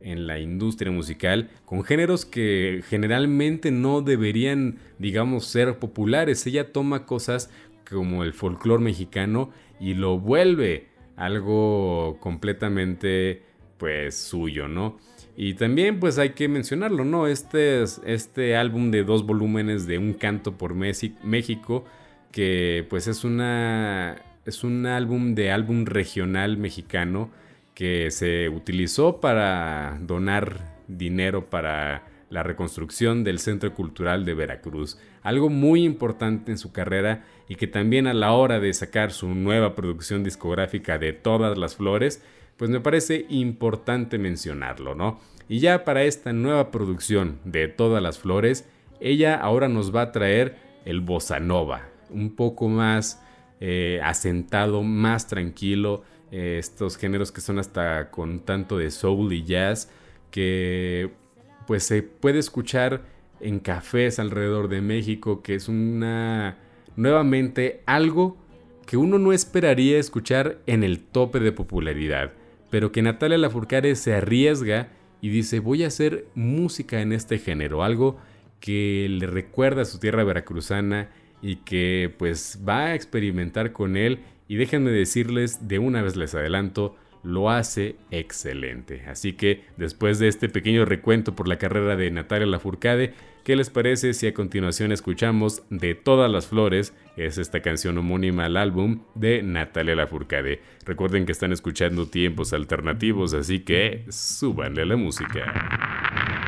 en 0.00 0.26
la 0.26 0.38
industria 0.38 0.92
musical 0.92 1.50
con 1.64 1.84
géneros 1.84 2.24
que 2.24 2.82
generalmente 2.88 3.70
no 3.70 4.00
deberían, 4.00 4.78
digamos, 4.98 5.46
ser 5.46 5.78
populares. 5.78 6.46
Ella 6.46 6.72
toma 6.72 7.06
cosas 7.06 7.50
como 7.88 8.22
el 8.22 8.32
folclore 8.32 8.82
mexicano 8.82 9.50
y 9.80 9.94
lo 9.94 10.18
vuelve 10.18 10.88
algo 11.16 12.18
completamente 12.20 13.42
pues 13.78 14.16
suyo, 14.16 14.68
¿no? 14.68 14.98
Y 15.36 15.54
también 15.54 16.00
pues 16.00 16.18
hay 16.18 16.30
que 16.30 16.48
mencionarlo, 16.48 17.04
¿no? 17.04 17.28
Este, 17.28 17.84
este 18.04 18.56
álbum 18.56 18.90
de 18.90 19.04
dos 19.04 19.24
volúmenes 19.24 19.86
de 19.86 19.98
Un 19.98 20.14
canto 20.14 20.58
por 20.58 20.74
México, 20.74 21.84
que 22.32 22.84
pues 22.90 23.06
es 23.06 23.24
una 23.24 24.16
es 24.44 24.64
un 24.64 24.86
álbum 24.86 25.34
de 25.34 25.50
álbum 25.52 25.84
regional 25.84 26.56
mexicano 26.56 27.30
que 27.78 28.10
se 28.10 28.48
utilizó 28.48 29.20
para 29.20 30.00
donar 30.00 30.82
dinero 30.88 31.48
para 31.48 32.08
la 32.28 32.42
reconstrucción 32.42 33.22
del 33.22 33.38
Centro 33.38 33.72
Cultural 33.72 34.24
de 34.24 34.34
Veracruz, 34.34 34.98
algo 35.22 35.48
muy 35.48 35.84
importante 35.84 36.50
en 36.50 36.58
su 36.58 36.72
carrera 36.72 37.24
y 37.48 37.54
que 37.54 37.68
también 37.68 38.08
a 38.08 38.14
la 38.14 38.32
hora 38.32 38.58
de 38.58 38.74
sacar 38.74 39.12
su 39.12 39.28
nueva 39.28 39.76
producción 39.76 40.24
discográfica 40.24 40.98
de 40.98 41.12
Todas 41.12 41.56
las 41.56 41.76
Flores, 41.76 42.20
pues 42.56 42.68
me 42.68 42.80
parece 42.80 43.26
importante 43.28 44.18
mencionarlo, 44.18 44.96
¿no? 44.96 45.20
Y 45.48 45.60
ya 45.60 45.84
para 45.84 46.02
esta 46.02 46.32
nueva 46.32 46.72
producción 46.72 47.38
de 47.44 47.68
Todas 47.68 48.02
las 48.02 48.18
Flores, 48.18 48.68
ella 48.98 49.36
ahora 49.36 49.68
nos 49.68 49.94
va 49.94 50.02
a 50.02 50.10
traer 50.10 50.56
el 50.84 51.00
bossa 51.00 51.38
nova, 51.38 51.82
un 52.10 52.34
poco 52.34 52.66
más 52.66 53.22
eh, 53.60 54.00
asentado, 54.02 54.82
más 54.82 55.28
tranquilo, 55.28 56.02
eh, 56.30 56.56
estos 56.58 56.96
géneros 56.96 57.32
que 57.32 57.40
son 57.40 57.58
hasta 57.58 58.10
con 58.10 58.40
tanto 58.40 58.78
de 58.78 58.90
soul 58.90 59.32
y 59.32 59.44
jazz, 59.44 59.90
que 60.30 61.10
pues 61.66 61.84
se 61.84 62.02
puede 62.02 62.38
escuchar 62.38 63.02
en 63.40 63.60
cafés 63.60 64.18
alrededor 64.18 64.68
de 64.68 64.80
México, 64.80 65.42
que 65.42 65.54
es 65.54 65.68
una 65.68 66.58
nuevamente 66.96 67.82
algo 67.86 68.36
que 68.84 68.96
uno 68.96 69.18
no 69.18 69.32
esperaría 69.32 69.98
escuchar 69.98 70.58
en 70.66 70.82
el 70.82 71.00
tope 71.00 71.40
de 71.40 71.52
popularidad, 71.52 72.32
pero 72.70 72.90
que 72.90 73.02
Natalia 73.02 73.38
Lafourcade 73.38 73.94
se 73.96 74.14
arriesga 74.14 74.88
y 75.20 75.28
dice 75.28 75.60
voy 75.60 75.84
a 75.84 75.88
hacer 75.88 76.26
música 76.34 77.00
en 77.00 77.12
este 77.12 77.38
género, 77.38 77.82
algo 77.82 78.18
que 78.60 79.06
le 79.08 79.26
recuerda 79.26 79.82
a 79.82 79.84
su 79.84 79.98
tierra 79.98 80.24
veracruzana 80.24 81.10
y 81.42 81.56
que 81.56 82.12
pues 82.18 82.60
va 82.66 82.86
a 82.86 82.94
experimentar 82.94 83.72
con 83.72 83.96
él 83.96 84.20
y 84.48 84.56
déjenme 84.56 84.90
decirles 84.90 85.68
de 85.68 85.78
una 85.78 86.02
vez 86.02 86.16
les 86.16 86.34
adelanto 86.34 86.96
lo 87.22 87.50
hace 87.50 87.96
excelente. 88.10 89.04
Así 89.06 89.32
que 89.34 89.64
después 89.76 90.18
de 90.18 90.28
este 90.28 90.48
pequeño 90.48 90.84
recuento 90.84 91.34
por 91.34 91.48
la 91.48 91.58
carrera 91.58 91.96
de 91.96 92.10
Natalia 92.10 92.46
Lafourcade, 92.46 93.12
¿qué 93.44 93.56
les 93.56 93.70
parece 93.70 94.14
si 94.14 94.26
a 94.26 94.34
continuación 94.34 94.92
escuchamos 94.92 95.62
De 95.70 95.94
todas 95.94 96.30
las 96.30 96.46
flores? 96.46 96.94
Es 97.16 97.38
esta 97.38 97.60
canción 97.60 97.98
homónima 97.98 98.46
al 98.46 98.56
álbum 98.56 99.02
de 99.14 99.42
Natalia 99.42 99.96
Lafourcade. 99.96 100.60
Recuerden 100.84 101.26
que 101.26 101.32
están 101.32 101.52
escuchando 101.52 102.08
tiempos 102.08 102.52
alternativos, 102.52 103.34
así 103.34 103.60
que 103.60 104.04
súbanle 104.08 104.86
la 104.86 104.96
música. 104.96 106.47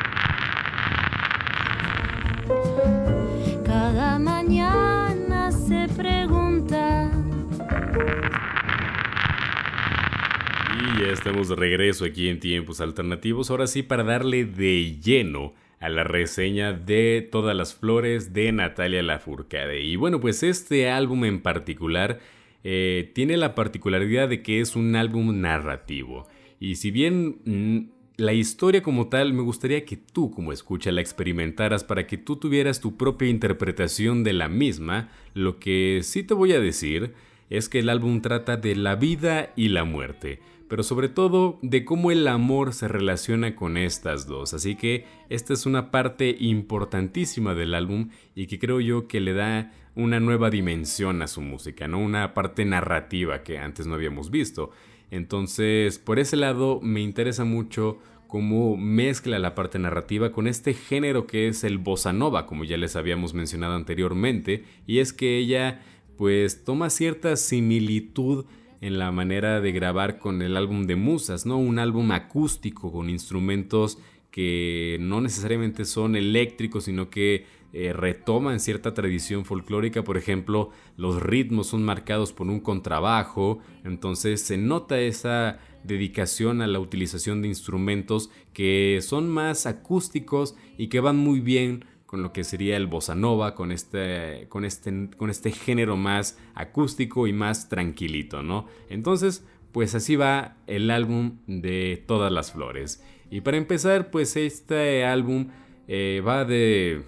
Ya 11.10 11.14
estamos 11.14 11.48
de 11.48 11.56
regreso 11.56 12.04
aquí 12.04 12.28
en 12.28 12.38
Tiempos 12.38 12.80
Alternativos, 12.80 13.50
ahora 13.50 13.66
sí 13.66 13.82
para 13.82 14.04
darle 14.04 14.44
de 14.44 14.96
lleno 15.02 15.54
a 15.80 15.88
la 15.88 16.04
reseña 16.04 16.72
de 16.72 17.28
Todas 17.32 17.56
las 17.56 17.74
Flores 17.74 18.32
de 18.32 18.52
Natalia 18.52 19.02
Lafourcade. 19.02 19.80
Y 19.80 19.96
bueno, 19.96 20.20
pues 20.20 20.44
este 20.44 20.88
álbum 20.88 21.24
en 21.24 21.40
particular 21.42 22.20
eh, 22.62 23.10
tiene 23.12 23.36
la 23.38 23.56
particularidad 23.56 24.28
de 24.28 24.42
que 24.42 24.60
es 24.60 24.76
un 24.76 24.94
álbum 24.94 25.40
narrativo. 25.40 26.28
Y 26.60 26.76
si 26.76 26.92
bien 26.92 27.40
mm, 27.44 27.90
la 28.16 28.32
historia 28.32 28.80
como 28.80 29.08
tal 29.08 29.32
me 29.32 29.42
gustaría 29.42 29.84
que 29.84 29.96
tú 29.96 30.30
como 30.30 30.52
escucha 30.52 30.92
la 30.92 31.00
experimentaras 31.00 31.82
para 31.82 32.06
que 32.06 32.18
tú 32.18 32.36
tuvieras 32.36 32.80
tu 32.80 32.96
propia 32.96 33.28
interpretación 33.28 34.22
de 34.22 34.34
la 34.34 34.48
misma, 34.48 35.10
lo 35.34 35.58
que 35.58 36.02
sí 36.04 36.22
te 36.22 36.34
voy 36.34 36.52
a 36.52 36.60
decir 36.60 37.14
es 37.48 37.68
que 37.68 37.80
el 37.80 37.88
álbum 37.88 38.20
trata 38.20 38.56
de 38.56 38.76
la 38.76 38.94
vida 38.94 39.52
y 39.56 39.70
la 39.70 39.82
muerte 39.82 40.38
pero 40.70 40.84
sobre 40.84 41.08
todo 41.08 41.58
de 41.62 41.84
cómo 41.84 42.12
el 42.12 42.28
amor 42.28 42.72
se 42.72 42.86
relaciona 42.86 43.56
con 43.56 43.76
estas 43.76 44.28
dos. 44.28 44.54
Así 44.54 44.76
que 44.76 45.04
esta 45.28 45.52
es 45.52 45.66
una 45.66 45.90
parte 45.90 46.36
importantísima 46.38 47.56
del 47.56 47.74
álbum 47.74 48.10
y 48.36 48.46
que 48.46 48.60
creo 48.60 48.80
yo 48.80 49.08
que 49.08 49.18
le 49.18 49.32
da 49.32 49.72
una 49.96 50.20
nueva 50.20 50.48
dimensión 50.48 51.22
a 51.22 51.26
su 51.26 51.40
música, 51.40 51.88
¿no? 51.88 51.98
Una 51.98 52.34
parte 52.34 52.64
narrativa 52.64 53.42
que 53.42 53.58
antes 53.58 53.88
no 53.88 53.94
habíamos 53.94 54.30
visto. 54.30 54.70
Entonces, 55.10 55.98
por 55.98 56.20
ese 56.20 56.36
lado 56.36 56.78
me 56.80 57.00
interesa 57.00 57.42
mucho 57.44 57.98
cómo 58.28 58.76
mezcla 58.76 59.40
la 59.40 59.56
parte 59.56 59.80
narrativa 59.80 60.30
con 60.30 60.46
este 60.46 60.72
género 60.72 61.26
que 61.26 61.48
es 61.48 61.64
el 61.64 61.78
bossa 61.78 62.12
nova, 62.12 62.46
como 62.46 62.62
ya 62.62 62.76
les 62.76 62.94
habíamos 62.94 63.34
mencionado 63.34 63.74
anteriormente, 63.74 64.62
y 64.86 65.00
es 65.00 65.12
que 65.12 65.36
ella 65.36 65.82
pues 66.16 66.62
toma 66.62 66.90
cierta 66.90 67.34
similitud 67.34 68.44
en 68.80 68.98
la 68.98 69.12
manera 69.12 69.60
de 69.60 69.72
grabar 69.72 70.18
con 70.18 70.42
el 70.42 70.56
álbum 70.56 70.86
de 70.86 70.96
Musas, 70.96 71.46
¿no? 71.46 71.58
Un 71.58 71.78
álbum 71.78 72.12
acústico 72.12 72.90
con 72.92 73.10
instrumentos 73.10 73.98
que 74.30 74.96
no 75.00 75.20
necesariamente 75.20 75.84
son 75.84 76.16
eléctricos, 76.16 76.84
sino 76.84 77.10
que 77.10 77.44
eh, 77.72 77.92
retoman 77.92 78.58
cierta 78.58 78.94
tradición 78.94 79.44
folclórica. 79.44 80.02
Por 80.02 80.16
ejemplo, 80.16 80.70
los 80.96 81.22
ritmos 81.22 81.68
son 81.68 81.84
marcados 81.84 82.32
por 82.32 82.46
un 82.48 82.60
contrabajo, 82.60 83.60
entonces 83.84 84.40
se 84.40 84.56
nota 84.56 85.00
esa 85.00 85.58
dedicación 85.84 86.62
a 86.62 86.66
la 86.66 86.80
utilización 86.80 87.42
de 87.42 87.48
instrumentos 87.48 88.30
que 88.52 88.98
son 89.02 89.28
más 89.30 89.66
acústicos 89.66 90.54
y 90.78 90.88
que 90.88 91.00
van 91.00 91.16
muy 91.16 91.40
bien 91.40 91.84
con 92.10 92.24
lo 92.24 92.32
que 92.32 92.42
sería 92.42 92.76
el 92.76 92.88
bossa 92.88 93.14
nova, 93.14 93.54
con 93.54 93.70
este, 93.70 94.46
con 94.48 94.64
este, 94.64 95.10
con 95.16 95.30
este 95.30 95.52
género 95.52 95.96
más 95.96 96.40
acústico 96.56 97.28
y 97.28 97.32
más 97.32 97.68
tranquilito, 97.68 98.42
¿no? 98.42 98.66
Entonces, 98.88 99.46
pues 99.70 99.94
así 99.94 100.16
va 100.16 100.56
el 100.66 100.90
álbum 100.90 101.36
de 101.46 102.02
Todas 102.08 102.32
las 102.32 102.50
Flores. 102.50 103.00
Y 103.30 103.42
para 103.42 103.58
empezar, 103.58 104.10
pues 104.10 104.34
este 104.34 105.04
álbum 105.04 105.50
eh, 105.86 106.20
va 106.26 106.44
de 106.44 107.04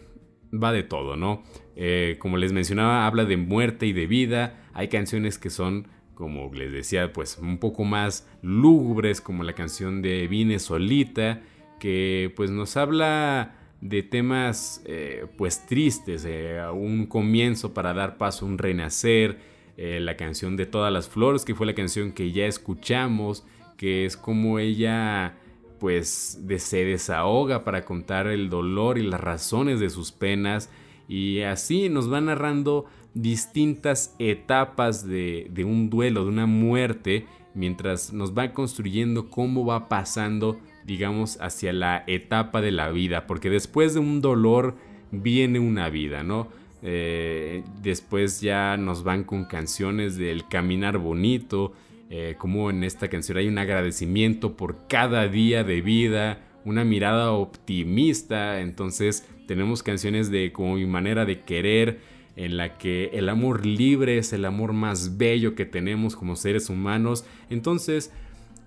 va 0.55 0.71
de 0.71 0.85
todo, 0.85 1.17
¿no? 1.17 1.43
Eh, 1.75 2.17
como 2.21 2.37
les 2.37 2.53
mencionaba, 2.53 3.05
habla 3.05 3.25
de 3.25 3.37
muerte 3.37 3.87
y 3.87 3.93
de 3.93 4.07
vida. 4.07 4.63
Hay 4.73 4.87
canciones 4.87 5.37
que 5.37 5.51
son 5.51 5.89
como 6.15 6.49
les 6.55 6.71
decía, 6.71 7.13
pues 7.13 7.39
un 7.39 7.59
poco 7.59 7.83
más 7.83 8.31
lúgubres, 8.41 9.21
como 9.21 9.43
la 9.43 9.55
canción 9.55 10.01
de 10.01 10.29
Vine 10.29 10.61
Solita, 10.61 11.41
que 11.81 12.33
pues 12.37 12.53
nos 12.53 12.77
habla 12.77 13.62
de 13.83 14.05
temas 14.05 14.81
eh, 14.87 15.27
pues 15.37 15.67
tristes, 15.67 16.25
eh, 16.25 16.63
un 16.73 17.07
comienzo 17.07 17.75
para 17.75 17.93
dar 17.93 18.17
paso 18.17 18.47
a 18.47 18.49
un 18.49 18.57
renacer, 18.57 19.41
eh, 19.77 19.99
la 20.01 20.17
canción 20.17 20.57
de 20.57 20.67
Todas 20.67 20.93
las 20.93 21.09
Flores, 21.09 21.45
que 21.45 21.57
fue 21.57 21.67
la 21.67 21.75
canción 21.75 22.13
que 22.13 22.31
ya 22.31 22.47
escuchamos, 22.47 23.45
que 23.77 24.07
es 24.07 24.17
como 24.17 24.59
ella 24.59 25.37
pues 25.81 26.41
se 26.59 26.85
desahoga 26.85 27.65
para 27.65 27.85
contar 27.85 28.29
el 28.29 28.49
dolor 28.49 28.99
y 28.99 29.03
las 29.03 29.21
razones 29.21 29.81
de 29.81 29.91
sus 29.91 30.13
penas. 30.13 30.71
Y 31.09 31.41
así 31.41 31.89
nos 31.89 32.11
va 32.11 32.21
narrando 32.21 32.85
distintas 33.15 34.15
etapas 34.21 35.05
de, 35.05 35.49
de 35.51 35.65
un 35.65 35.91
duelo, 35.91 36.23
de 36.23 36.29
una 36.29 36.47
muerte, 36.47 37.27
mientras 37.55 38.13
nos 38.13 38.33
va 38.33 38.53
construyendo 38.53 39.29
cómo 39.29 39.67
va 39.67 39.89
pasando, 39.89 40.61
digamos, 40.85 41.39
hacia 41.41 41.73
la 41.73 42.05
etapa 42.07 42.61
de 42.61 42.73
la 42.73 42.91
vida, 42.91 43.27
porque 43.27 43.51
después 43.51 43.95
de 43.95 44.01
un 44.01 44.21
dolor 44.21 44.77
viene 45.11 45.59
una 45.59 45.89
vida, 45.91 46.23
¿no? 46.23 46.49
Eh, 46.83 47.63
después 47.81 48.41
ya 48.41 48.77
nos 48.77 49.05
van 49.05 49.25
con 49.25 49.45
canciones 49.45 50.17
del 50.17 50.49
caminar 50.49 50.99
bonito, 50.99 51.73
eh, 52.11 52.35
como 52.39 52.71
en 52.71 52.85
esta 52.85 53.09
canción 53.09 53.39
hay 53.39 53.49
un 53.49 53.59
agradecimiento 53.59 54.57
por 54.57 54.87
cada 54.89 55.29
día 55.29 55.65
de 55.65 55.81
vida, 55.81 56.41
una 56.65 56.85
mirada 56.85 57.33
optimista, 57.33 58.61
entonces 58.61 59.27
tenemos 59.47 59.83
canciones 59.83 60.31
de 60.31 60.53
como 60.53 60.75
mi 60.75 60.87
manera 60.87 61.25
de 61.25 61.41
querer, 61.41 62.01
en 62.37 62.57
la 62.57 62.79
que 62.79 63.11
el 63.13 63.29
amor 63.29 63.67
libre 63.67 64.19
es 64.19 64.33
el 64.33 64.45
amor 64.45 64.73
más 64.73 65.19
bello 65.19 65.55
que 65.55 65.67
tenemos 65.67 66.17
como 66.17 66.37
seres 66.37 66.71
humanos, 66.71 67.25
entonces 67.51 68.13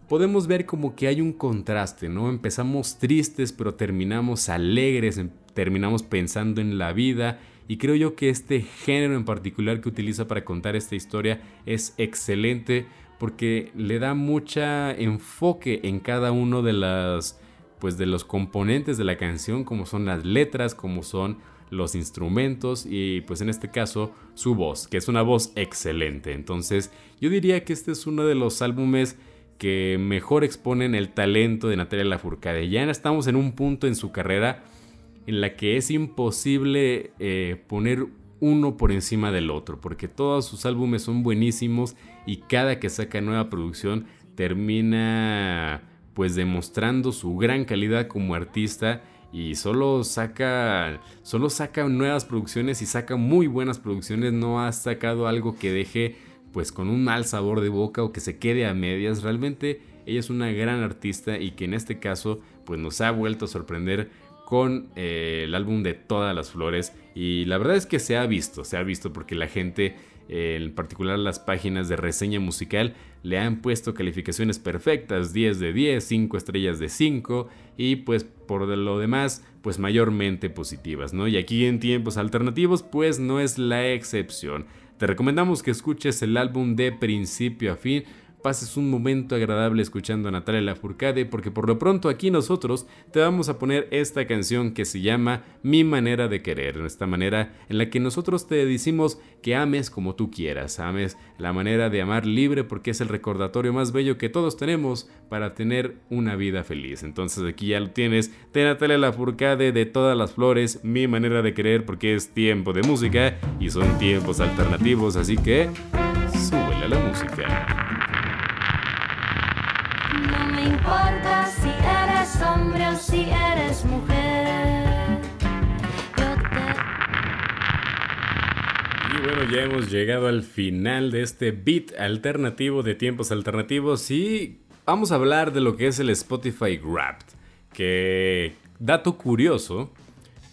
podemos 0.07 0.47
ver 0.47 0.65
como 0.65 0.95
que 0.95 1.07
hay 1.07 1.21
un 1.21 1.33
contraste, 1.33 2.09
¿no? 2.09 2.29
Empezamos 2.29 2.97
tristes 2.97 3.51
pero 3.51 3.75
terminamos 3.75 4.49
alegres, 4.49 5.17
em, 5.17 5.29
terminamos 5.53 6.03
pensando 6.03 6.61
en 6.61 6.77
la 6.77 6.93
vida 6.93 7.39
y 7.67 7.77
creo 7.77 7.95
yo 7.95 8.15
que 8.15 8.29
este 8.29 8.61
género 8.61 9.15
en 9.15 9.25
particular 9.25 9.81
que 9.81 9.89
utiliza 9.89 10.27
para 10.27 10.45
contar 10.45 10.75
esta 10.75 10.95
historia 10.95 11.41
es 11.65 11.93
excelente 11.97 12.85
porque 13.19 13.71
le 13.75 13.99
da 13.99 14.13
mucha 14.13 14.91
enfoque 14.91 15.81
en 15.83 15.99
cada 15.99 16.31
uno 16.31 16.61
de 16.61 16.73
las 16.73 17.39
pues 17.79 17.97
de 17.97 18.05
los 18.05 18.23
componentes 18.23 18.97
de 18.97 19.03
la 19.03 19.17
canción 19.17 19.63
como 19.63 19.85
son 19.85 20.05
las 20.05 20.25
letras, 20.25 20.75
como 20.75 21.03
son 21.03 21.37
los 21.71 21.95
instrumentos 21.95 22.85
y 22.87 23.21
pues 23.21 23.41
en 23.41 23.49
este 23.49 23.69
caso 23.69 24.11
su 24.33 24.55
voz, 24.55 24.87
que 24.87 24.97
es 24.97 25.07
una 25.07 25.23
voz 25.23 25.51
excelente. 25.55 26.33
Entonces 26.33 26.91
yo 27.19 27.29
diría 27.29 27.63
que 27.63 27.73
este 27.73 27.91
es 27.91 28.05
uno 28.05 28.25
de 28.25 28.35
los 28.35 28.61
álbumes 28.61 29.17
que 29.57 29.97
mejor 29.99 30.43
exponen 30.43 30.95
el 30.95 31.09
talento 31.09 31.67
de 31.67 31.77
Natalia 31.77 32.05
Lafourcade. 32.05 32.69
Ya 32.69 32.83
estamos 32.83 33.27
en 33.27 33.35
un 33.35 33.53
punto 33.53 33.87
en 33.87 33.95
su 33.95 34.11
carrera 34.11 34.63
en 35.27 35.41
la 35.41 35.55
que 35.55 35.77
es 35.77 35.91
imposible 35.91 37.11
eh, 37.19 37.61
poner 37.67 38.05
uno 38.39 38.77
por 38.77 38.91
encima 38.91 39.31
del 39.31 39.49
otro, 39.49 39.79
porque 39.79 40.07
todos 40.07 40.45
sus 40.45 40.65
álbumes 40.65 41.03
son 41.03 41.23
buenísimos 41.23 41.95
y 42.25 42.37
cada 42.37 42.79
que 42.79 42.89
saca 42.89 43.21
nueva 43.21 43.49
producción 43.49 44.05
termina 44.35 45.81
pues 46.13 46.35
demostrando 46.35 47.11
su 47.11 47.35
gran 47.37 47.65
calidad 47.65 48.07
como 48.07 48.35
artista 48.35 49.01
y 49.31 49.55
solo 49.55 50.03
saca 50.03 51.01
solo 51.23 51.49
saca 51.49 51.87
nuevas 51.87 52.23
producciones 52.23 52.81
y 52.81 52.85
saca 52.85 53.15
muy 53.15 53.47
buenas 53.47 53.79
producciones, 53.79 54.31
no 54.31 54.63
ha 54.63 54.71
sacado 54.71 55.27
algo 55.27 55.55
que 55.57 55.71
deje 55.71 56.15
pues 56.55 56.71
con 56.71 56.87
un 56.87 57.03
mal 57.03 57.25
sabor 57.25 57.59
de 57.59 57.67
boca 57.67 58.01
o 58.01 58.13
que 58.13 58.21
se 58.21 58.37
quede 58.37 58.65
a 58.65 58.73
medias, 58.73 59.23
realmente 59.23 59.81
ella 60.05 60.21
es 60.21 60.29
una 60.29 60.49
gran 60.53 60.83
artista 60.83 61.37
y 61.37 61.51
que 61.51 61.65
en 61.65 61.73
este 61.73 61.99
caso 61.99 62.39
pues 62.65 62.79
nos 62.79 63.01
ha 63.01 63.11
vuelto 63.11 63.43
a 63.43 63.47
sorprender 63.49 64.09
con 64.45 64.87
eh, 64.95 65.41
el 65.43 65.53
álbum 65.53 65.83
de 65.83 65.95
Todas 65.95 66.33
las 66.33 66.51
Flores. 66.51 66.93
Y 67.13 67.43
la 67.43 67.57
verdad 67.57 67.75
es 67.75 67.85
que 67.85 67.99
se 67.99 68.15
ha 68.15 68.25
visto, 68.25 68.63
se 68.63 68.77
ha 68.77 68.83
visto 68.83 69.11
porque 69.11 69.35
la 69.35 69.49
gente, 69.49 69.97
eh, 70.29 70.57
en 70.57 70.73
particular 70.73 71.19
las 71.19 71.39
páginas 71.39 71.89
de 71.89 71.97
reseña 71.97 72.39
musical, 72.39 72.93
le 73.21 73.37
han 73.37 73.61
puesto 73.61 73.93
calificaciones 73.93 74.57
perfectas, 74.57 75.33
10 75.33 75.59
de 75.59 75.73
10, 75.73 76.01
5 76.01 76.37
estrellas 76.37 76.79
de 76.79 76.87
5 76.87 77.49
y 77.75 77.97
pues 77.97 78.23
por 78.23 78.65
lo 78.65 78.97
demás, 78.97 79.43
pues 79.61 79.77
mayormente 79.77 80.49
positivas, 80.49 81.11
¿no? 81.11 81.27
Y 81.27 81.35
aquí 81.35 81.65
en 81.65 81.81
tiempos 81.81 82.15
alternativos, 82.15 82.81
pues 82.81 83.19
no 83.19 83.41
es 83.41 83.57
la 83.57 83.89
excepción. 83.89 84.67
Te 84.97 85.07
recomendamos 85.07 85.61
que 85.61 85.71
escuches 85.71 86.21
el 86.21 86.37
álbum 86.37 86.75
de 86.75 86.93
principio 86.93 87.73
a 87.73 87.75
fin 87.75 88.05
pases 88.45 88.77
un 88.77 88.91
momento 88.91 89.33
agradable 89.33 89.81
escuchando 89.81 90.29
a 90.29 90.31
Natalia 90.31 90.61
Lafourcade 90.61 91.25
porque 91.25 91.49
por 91.49 91.67
lo 91.67 91.79
pronto 91.79 92.09
aquí 92.09 92.29
nosotros 92.29 92.85
te 93.11 93.19
vamos 93.19 93.49
a 93.49 93.57
poner 93.57 93.87
esta 93.89 94.27
canción 94.27 94.75
que 94.75 94.85
se 94.85 95.01
llama 95.01 95.41
Mi 95.63 95.83
manera 95.83 96.27
de 96.27 96.43
querer, 96.43 96.77
esta 96.85 97.07
manera 97.07 97.55
en 97.69 97.79
la 97.79 97.89
que 97.89 97.99
nosotros 97.99 98.47
te 98.47 98.63
decimos 98.67 99.19
que 99.41 99.55
ames 99.55 99.89
como 99.89 100.13
tú 100.13 100.29
quieras, 100.29 100.79
ames 100.79 101.17
la 101.39 101.53
manera 101.53 101.89
de 101.89 102.03
amar 102.03 102.27
libre 102.27 102.63
porque 102.63 102.91
es 102.91 103.01
el 103.01 103.07
recordatorio 103.07 103.73
más 103.73 103.91
bello 103.91 104.19
que 104.19 104.29
todos 104.29 104.57
tenemos 104.57 105.09
para 105.27 105.55
tener 105.55 105.95
una 106.11 106.35
vida 106.35 106.63
feliz. 106.63 107.01
Entonces 107.01 107.43
aquí 107.49 107.69
ya 107.69 107.79
lo 107.79 107.89
tienes 107.89 108.31
de 108.53 108.63
Natalia 108.63 108.99
Lafourcade 108.99 109.71
de 109.71 109.87
todas 109.87 110.15
las 110.15 110.33
flores, 110.33 110.81
Mi 110.83 111.07
manera 111.07 111.41
de 111.41 111.55
querer 111.55 111.83
porque 111.83 112.13
es 112.13 112.29
tiempo 112.29 112.73
de 112.73 112.83
música 112.83 113.39
y 113.59 113.71
son 113.71 113.97
tiempos 113.97 114.39
alternativos, 114.39 115.15
así 115.15 115.35
que 115.35 115.67
súbele 116.31 116.89
la 116.89 116.99
música. 116.99 117.94
Importa 120.85 121.47
si 121.47 121.69
eres 121.69 122.41
hombre 122.43 122.87
o 122.89 122.95
si 122.95 123.21
eres 123.21 123.83
mujer. 123.85 125.19
Y 129.09 129.25
bueno, 129.25 129.51
ya 129.51 129.63
hemos 129.63 129.91
llegado 129.91 130.27
al 130.27 130.43
final 130.43 131.09
de 131.09 131.23
este 131.23 131.49
beat 131.49 131.99
alternativo 131.99 132.83
de 132.83 132.93
tiempos 132.93 133.31
alternativos 133.31 134.11
y 134.11 134.59
vamos 134.85 135.11
a 135.11 135.15
hablar 135.15 135.53
de 135.53 135.61
lo 135.61 135.75
que 135.75 135.87
es 135.87 135.97
el 135.97 136.11
Spotify 136.11 136.77
Wrapped. 136.77 137.33
Que, 137.73 138.53
dato 138.77 139.17
curioso, 139.17 139.91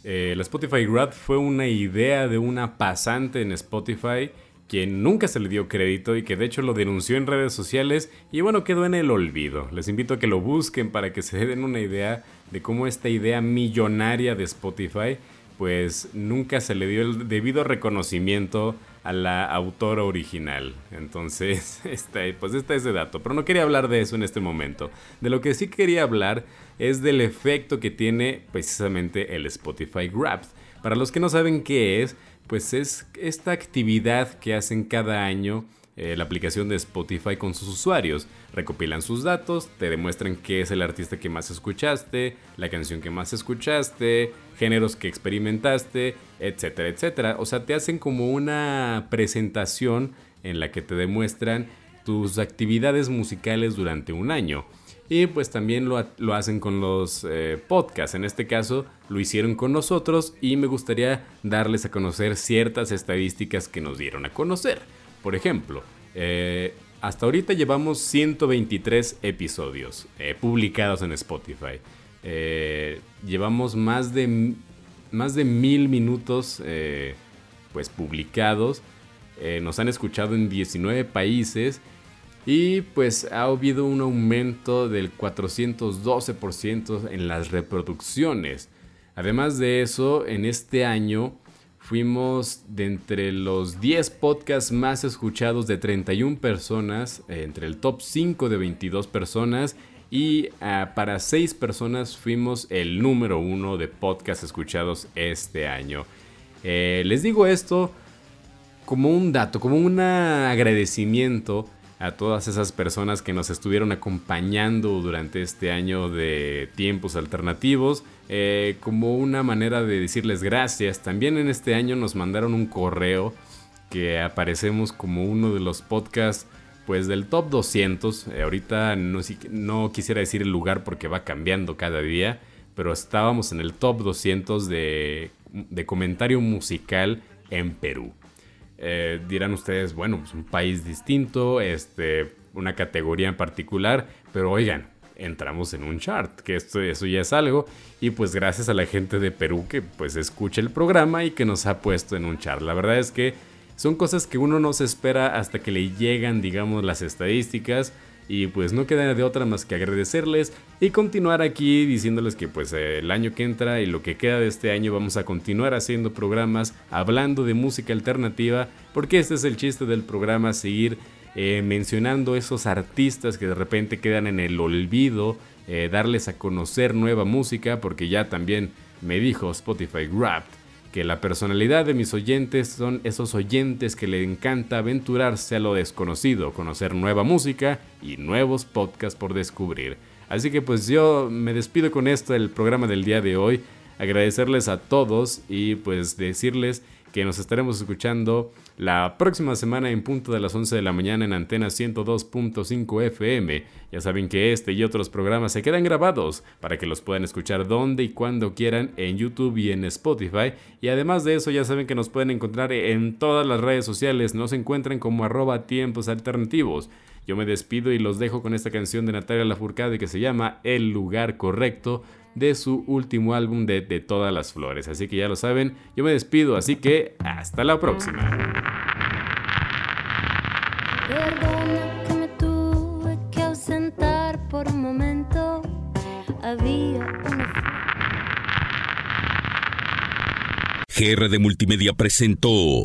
eh, 0.03 0.31
el 0.33 0.41
Spotify 0.41 0.87
Wrapped 0.87 1.15
fue 1.15 1.37
una 1.37 1.67
idea 1.67 2.27
de 2.27 2.39
una 2.39 2.79
pasante 2.79 3.43
en 3.43 3.53
Spotify 3.53 4.31
quien 4.69 5.03
nunca 5.03 5.29
se 5.29 5.41
le 5.41 5.49
dio 5.49 5.69
crédito 5.69 6.17
y 6.17 6.23
que 6.23 6.37
de 6.37 6.47
hecho 6.47 6.63
lo 6.63 6.75
denunció 6.75 7.17
en 7.17 7.27
redes 7.27 7.53
sociales 7.53 8.11
y 8.31 8.41
bueno, 8.41 8.65
quedó 8.65 8.87
en 8.87 8.95
el 8.95 9.11
olvido. 9.11 9.69
Les 9.73 9.89
invito 9.89 10.15
a 10.15 10.19
que 10.19 10.27
lo 10.27 10.41
busquen 10.41 10.91
para 10.91 11.13
que 11.13 11.23
se 11.23 11.45
den 11.45 11.65
una 11.65 11.81
idea 11.81 12.25
de 12.51 12.63
cómo 12.63 12.87
esta 12.87 13.09
idea 13.09 13.41
millonaria 13.41 14.35
de 14.35 14.45
Spotify 14.45 15.19
pues 15.59 16.09
nunca 16.13 16.61
se 16.61 16.75
le 16.75 16.87
dio 16.87 17.03
el 17.03 17.29
debido 17.29 17.63
reconocimiento 17.63 18.75
a 19.05 19.13
la 19.13 19.45
autora 19.45 20.05
original. 20.05 20.75
Entonces, 20.91 21.81
este, 21.85 22.33
pues 22.35 22.55
este 22.55 22.75
es 22.75 22.85
de 22.85 22.93
dato. 22.93 23.23
Pero 23.23 23.35
no 23.35 23.45
quería 23.45 23.63
hablar 23.63 23.89
de 23.89 24.01
eso 24.01 24.17
en 24.17 24.23
este 24.23 24.41
momento. 24.41 24.91
De 25.21 25.31
lo 25.31 25.41
que 25.41 25.55
sí 25.55 25.69
quería 25.69 26.03
hablar 26.03 26.45
es 26.79 27.03
del 27.03 27.21
efecto 27.21 27.81
que 27.81 27.91
tiene 27.91 28.43
precisamente 28.53 29.37
el 29.37 29.47
Spotify 29.47 30.09
Wrapped. 30.09 30.49
Para 30.83 30.97
los 30.97 31.13
que 31.13 31.21
no 31.21 31.29
saben 31.29 31.63
qué 31.63 32.03
es, 32.03 32.17
pues 32.47 32.75
es 32.75 33.07
esta 33.21 33.53
actividad 33.53 34.39
que 34.39 34.55
hacen 34.55 34.85
cada 34.85 35.25
año 35.25 35.65
eh, 35.95 36.17
la 36.17 36.25
aplicación 36.25 36.71
de 36.71 36.77
Spotify 36.77 37.37
con 37.37 37.55
sus 37.55 37.69
usuarios. 37.69 38.27
Recopilan 38.55 39.03
sus 39.03 39.23
datos, 39.25 39.69
te 39.79 39.91
demuestran 39.91 40.37
qué 40.37 40.63
es 40.63 40.71
el 40.71 40.81
artista 40.81 41.21
que 41.21 41.29
más 41.29 41.51
escuchaste, 41.51 42.37
la 42.57 42.71
canción 42.71 43.03
que 43.03 43.11
más 43.11 43.35
escuchaste, 43.35 44.33
géneros 44.59 44.97
que 44.97 45.09
experimentaste, 45.09 46.17
etcétera, 46.41 46.89
etcétera. 46.89 47.37
O 47.39 47.45
sea, 47.45 47.67
te 47.67 47.75
hacen 47.75 47.99
como 47.99 48.33
una 48.33 49.09
presentación 49.11 50.13
en 50.43 50.61
la 50.61 50.71
que 50.71 50.81
te 50.81 50.95
demuestran 50.95 51.69
tus 52.05 52.39
actividades 52.39 53.11
musicales 53.11 53.77
durante 53.77 54.15
un 54.15 54.31
año. 54.31 54.65
Y 55.15 55.27
pues 55.27 55.51
también 55.51 55.91
lo, 55.91 56.35
hacen 56.35 56.59
con 56.59 56.81
los 56.81 57.27
eh, 57.29 57.63
podcasts. 57.69 58.15
En 58.15 58.25
este 58.25 58.47
caso 58.47 58.87
lo 59.11 59.21
hicieron 59.21 59.57
con 59.57 59.71
nosotros 59.71 60.33
y 60.41 60.57
me 60.57 60.67
gustaría 60.67 61.27
darles 61.43 61.85
a 61.85 61.91
conocer 61.91 62.35
ciertas 62.35 62.93
estadísticas 62.93 63.69
que 63.69 63.83
nos 63.83 63.99
dieron 63.99 64.25
a 64.25 64.31
conocer. 64.33 64.81
Por 65.23 65.35
ejemplo, 65.35 65.83
eh, 66.15 66.73
hasta 67.03 67.27
ahorita 67.27 67.53
llevamos 67.53 67.99
123 67.99 69.19
episodios 69.21 70.07
eh, 70.19 70.35
publicados 70.41 71.03
en 71.03 71.13
Spotify. 71.13 71.79
llevamos 73.23 73.77
más 73.77 74.15
de, 74.15 74.55
más 75.11 75.35
de 75.35 75.45
mil 75.45 75.91
minutos 75.91 76.63
pues 77.75 77.91
publicados. 77.91 78.81
nos 79.61 79.79
han 79.79 79.89
escuchado 79.89 80.35
en 80.35 80.49
19 80.49 81.05
países 81.05 81.83
y 82.45 82.81
pues 82.81 83.31
ha 83.31 83.43
habido 83.43 83.85
un 83.85 84.01
aumento 84.01 84.89
del 84.89 85.17
412% 85.17 87.11
en 87.11 87.29
las 87.29 87.51
reproducciones. 87.51 88.69
Además 89.15 89.59
de 89.59 89.83
eso, 89.83 90.27
en 90.27 90.45
este 90.45 90.85
año 90.85 91.35
fuimos 91.79 92.63
de 92.69 92.87
entre 92.87 93.31
los 93.33 93.81
10 93.81 94.11
podcasts 94.11 94.73
más 94.73 95.05
escuchados 95.05 95.67
de 95.67 95.77
31 95.77 96.39
personas, 96.39 97.23
eh, 97.29 97.43
entre 97.45 97.67
el 97.67 97.77
top 97.77 98.01
5 98.01 98.49
de 98.49 98.57
22 98.57 99.07
personas 99.07 99.77
y 100.11 100.49
ah, 100.61 100.93
para 100.95 101.19
6 101.19 101.55
personas 101.55 102.17
fuimos 102.17 102.67
el 102.71 103.01
número 103.01 103.39
1 103.39 103.77
de 103.77 103.89
podcasts 103.89 104.45
escuchados 104.45 105.09
este 105.15 105.69
año. 105.69 106.07
Eh, 106.65 107.03
les 107.05 107.23
digo 107.23 107.47
esto 107.47 107.93
como 108.85 109.11
un 109.11 109.33
dato, 109.33 109.61
como 109.61 109.77
un 109.77 110.01
agradecimiento 110.01 111.67
a 112.03 112.17
todas 112.17 112.49
esas 112.49 112.73
personas 112.73 113.23
que 113.23 113.33
nos 113.33 113.49
estuvieron 113.49 113.93
acompañando 113.93 115.01
durante 115.01 115.41
este 115.41 115.71
año 115.71 116.09
de 116.09 116.69
tiempos 116.75 117.15
alternativos, 117.15 118.03
eh, 118.29 118.77
como 118.81 119.15
una 119.17 119.45
manera 119.45 119.85
de 119.85 120.01
decirles 120.01 120.43
gracias. 120.43 121.01
También 121.01 121.39
en 121.39 121.49
este 121.49 121.77
año 121.77 121.95
nos 121.95 122.17
mandaron 122.17 122.55
un 122.55 122.67
correo 122.67 123.33
que 123.89 124.21
aparecemos 124.21 124.93
como 124.93 125.25
uno 125.25 125.55
de 125.55 125.61
los 125.61 125.81
podcasts 125.81 126.49
pues 126.89 127.07
del 127.07 127.27
top 127.27 127.51
200. 127.51 128.27
Eh, 128.27 128.43
ahorita 128.43 128.97
no, 128.97 129.21
no, 129.51 129.93
quisiera 129.93 130.19
decir 130.19 130.43
el 130.43 130.51
lugar 130.51 130.83
porque 130.83 131.07
va 131.07 131.23
cambiando 131.23 131.77
cada 131.77 132.03
día, 132.03 132.41
pero 132.75 132.93
estábamos 132.93 133.53
en 133.53 133.61
el 133.61 133.75
top 133.75 134.03
200 134.03 134.69
de, 134.69 135.31
de 135.53 135.87
comentario 135.87 136.41
musical 136.41 137.23
en 137.51 137.75
Perú. 137.75 138.13
Eh, 138.85 139.21
dirán 139.29 139.53
ustedes, 139.53 139.95
bueno, 139.95 140.19
pues 140.19 140.35
un 140.35 140.43
país 140.43 140.85
distinto, 140.85 141.61
este, 141.61 142.33
una 142.53 142.75
categoría 142.75 143.29
en 143.29 143.37
particular, 143.37 144.09
pero 144.33 144.51
oigan, 144.51 144.89
entramos 145.15 145.73
en 145.73 145.85
un 145.85 146.01
chart, 146.01 146.41
que 146.41 146.57
esto, 146.57 146.81
eso 146.81 147.07
ya 147.07 147.21
es 147.21 147.33
algo, 147.33 147.67
y 148.01 148.11
pues 148.11 148.35
gracias 148.35 148.69
a 148.69 148.75
la 148.75 148.85
gente 148.85 149.21
de 149.21 149.31
Perú 149.31 149.67
que 149.69 149.83
pues 149.83 150.17
escucha 150.17 150.61
el 150.61 150.71
programa 150.71 151.23
y 151.23 151.31
que 151.31 151.45
nos 151.45 151.67
ha 151.67 151.81
puesto 151.81 152.17
en 152.17 152.25
un 152.25 152.39
chart. 152.39 152.61
La 152.61 152.75
verdad 152.75 152.99
es 152.99 153.13
que 153.13 153.35
son 153.77 153.95
cosas 153.95 154.27
que 154.27 154.39
uno 154.39 154.59
no 154.59 154.73
se 154.73 154.83
espera 154.85 155.39
hasta 155.39 155.61
que 155.61 155.71
le 155.71 155.91
llegan, 155.91 156.43
digamos, 156.43 156.83
las 156.83 157.03
estadísticas. 157.03 157.93
Y 158.29 158.47
pues 158.47 158.73
no 158.73 158.87
queda 158.87 159.15
de 159.15 159.23
otra 159.23 159.45
más 159.45 159.65
que 159.65 159.75
agradecerles 159.75 160.53
y 160.81 160.91
continuar 160.91 161.43
aquí 161.43 161.85
diciéndoles 161.87 162.37
que 162.37 162.49
pues 162.49 162.73
el 162.73 163.11
año 163.11 163.35
que 163.35 163.45
entra 163.45 163.81
y 163.81 163.87
lo 163.87 164.03
que 164.03 164.17
queda 164.17 164.41
de 164.41 164.47
este 164.47 164.71
año 164.71 164.93
vamos 164.93 165.17
a 165.17 165.25
continuar 165.25 165.75
haciendo 165.75 166.13
programas 166.13 166.75
hablando 166.91 167.45
de 167.45 167.55
música 167.55 167.93
alternativa 167.93 168.69
porque 168.95 169.19
este 169.19 169.35
es 169.35 169.45
el 169.45 169.57
chiste 169.57 169.87
del 169.87 170.03
programa, 170.03 170.53
seguir 170.53 170.99
eh, 171.35 171.63
mencionando 171.65 172.37
esos 172.37 172.67
artistas 172.67 173.39
que 173.39 173.47
de 173.47 173.55
repente 173.55 173.99
quedan 173.99 174.27
en 174.27 174.39
el 174.39 174.61
olvido, 174.61 175.37
eh, 175.67 175.89
darles 175.91 176.29
a 176.29 176.39
conocer 176.39 176.95
nueva 176.95 177.25
música 177.25 177.81
porque 177.81 178.09
ya 178.09 178.29
también 178.29 178.71
me 179.01 179.19
dijo 179.19 179.51
Spotify 179.51 180.07
Wrapped 180.07 180.62
que 180.93 181.05
la 181.05 181.21
personalidad 181.21 181.87
de 181.87 181.95
mis 181.95 182.13
oyentes 182.13 182.69
son 182.69 183.01
esos 183.03 183.35
oyentes 183.35 183.97
que 183.97 184.07
le 184.07 184.23
encanta 184.23 184.79
aventurarse 184.79 185.57
a 185.57 185.59
lo 185.59 185.75
desconocido, 185.75 186.53
conocer 186.53 186.95
nueva 186.95 187.23
música 187.25 187.81
y 188.03 188.19
nuevos 188.19 188.67
podcasts 188.67 189.19
por 189.19 189.33
descubrir. 189.33 189.97
Así 190.29 190.51
que 190.51 190.61
pues 190.63 190.87
yo 190.87 191.29
me 191.31 191.55
despido 191.55 191.91
con 191.91 192.07
esto 192.07 192.35
del 192.35 192.51
programa 192.51 192.87
del 192.87 193.05
día 193.05 193.23
de 193.23 193.37
hoy, 193.37 193.63
agradecerles 193.99 194.69
a 194.69 194.79
todos 194.79 195.41
y 195.49 195.77
pues 195.77 196.17
decirles 196.19 196.83
que 197.13 197.25
nos 197.25 197.39
estaremos 197.39 197.79
escuchando 197.79 198.53
la 198.79 199.17
próxima 199.19 199.55
semana 199.55 199.91
en 199.91 200.03
punto 200.03 200.33
de 200.33 200.41
las 200.41 200.55
11 200.55 200.75
de 200.75 200.83
la 200.83 200.93
mañana 200.93 201.25
en 201.25 201.33
antena 201.33 201.67
102.5 201.67 203.03
FM. 203.03 203.65
Ya 203.93 204.01
saben 204.01 204.29
que 204.29 204.53
este 204.53 204.73
y 204.73 204.83
otros 204.83 205.11
programas 205.11 205.53
se 205.53 205.63
quedan 205.63 205.85
grabados 205.85 206.43
para 206.61 206.79
que 206.79 206.87
los 206.87 207.03
puedan 207.03 207.25
escuchar 207.25 207.69
donde 207.69 208.03
y 208.03 208.09
cuando 208.09 208.55
quieran 208.55 208.93
en 208.97 209.19
YouTube 209.19 209.59
y 209.59 209.71
en 209.71 209.85
Spotify. 209.85 210.55
Y 210.81 210.89
además 210.89 211.25
de 211.25 211.35
eso 211.35 211.51
ya 211.51 211.65
saben 211.65 211.87
que 211.87 211.95
nos 211.95 212.09
pueden 212.09 212.31
encontrar 212.31 212.73
en 212.73 213.19
todas 213.19 213.47
las 213.47 213.61
redes 213.61 213.85
sociales. 213.85 214.35
Nos 214.35 214.53
encuentran 214.53 214.99
como 214.99 215.25
arroba 215.25 215.67
tiempos 215.67 216.09
alternativos. 216.09 216.89
Yo 217.27 217.37
me 217.37 217.45
despido 217.45 217.93
y 217.93 217.99
los 217.99 218.19
dejo 218.19 218.43
con 218.43 218.53
esta 218.53 218.71
canción 218.71 219.07
de 219.07 219.13
Natalia 219.13 219.45
Lafourcade 219.45 219.99
que 219.99 220.09
se 220.09 220.19
llama 220.19 220.59
El 220.65 220.91
lugar 220.91 221.37
correcto 221.37 222.03
de 222.35 222.55
su 222.55 222.85
último 222.87 223.35
álbum 223.35 223.67
de 223.67 223.81
De 223.81 224.01
todas 224.01 224.33
las 224.33 224.53
flores. 224.53 224.89
Así 224.89 225.09
que 225.09 225.17
ya 225.17 225.29
lo 225.29 225.37
saben, 225.37 225.77
yo 225.97 226.05
me 226.05 226.13
despido, 226.13 226.57
así 226.57 226.77
que 226.77 227.17
hasta 227.21 227.65
la 227.65 227.79
próxima. 227.81 228.21
Perdona 231.09 232.05
que 232.07 232.15
me 232.15 232.29
tuve 232.29 233.19
que 233.31 233.43
ausentar 233.43 234.49
por 234.49 234.69
un 234.69 234.83
momento. 234.83 235.63
Había 236.43 237.07
una... 237.25 237.53
GR 240.95 241.29
de 241.29 241.39
Multimedia 241.39 241.93
presentó 241.95 242.85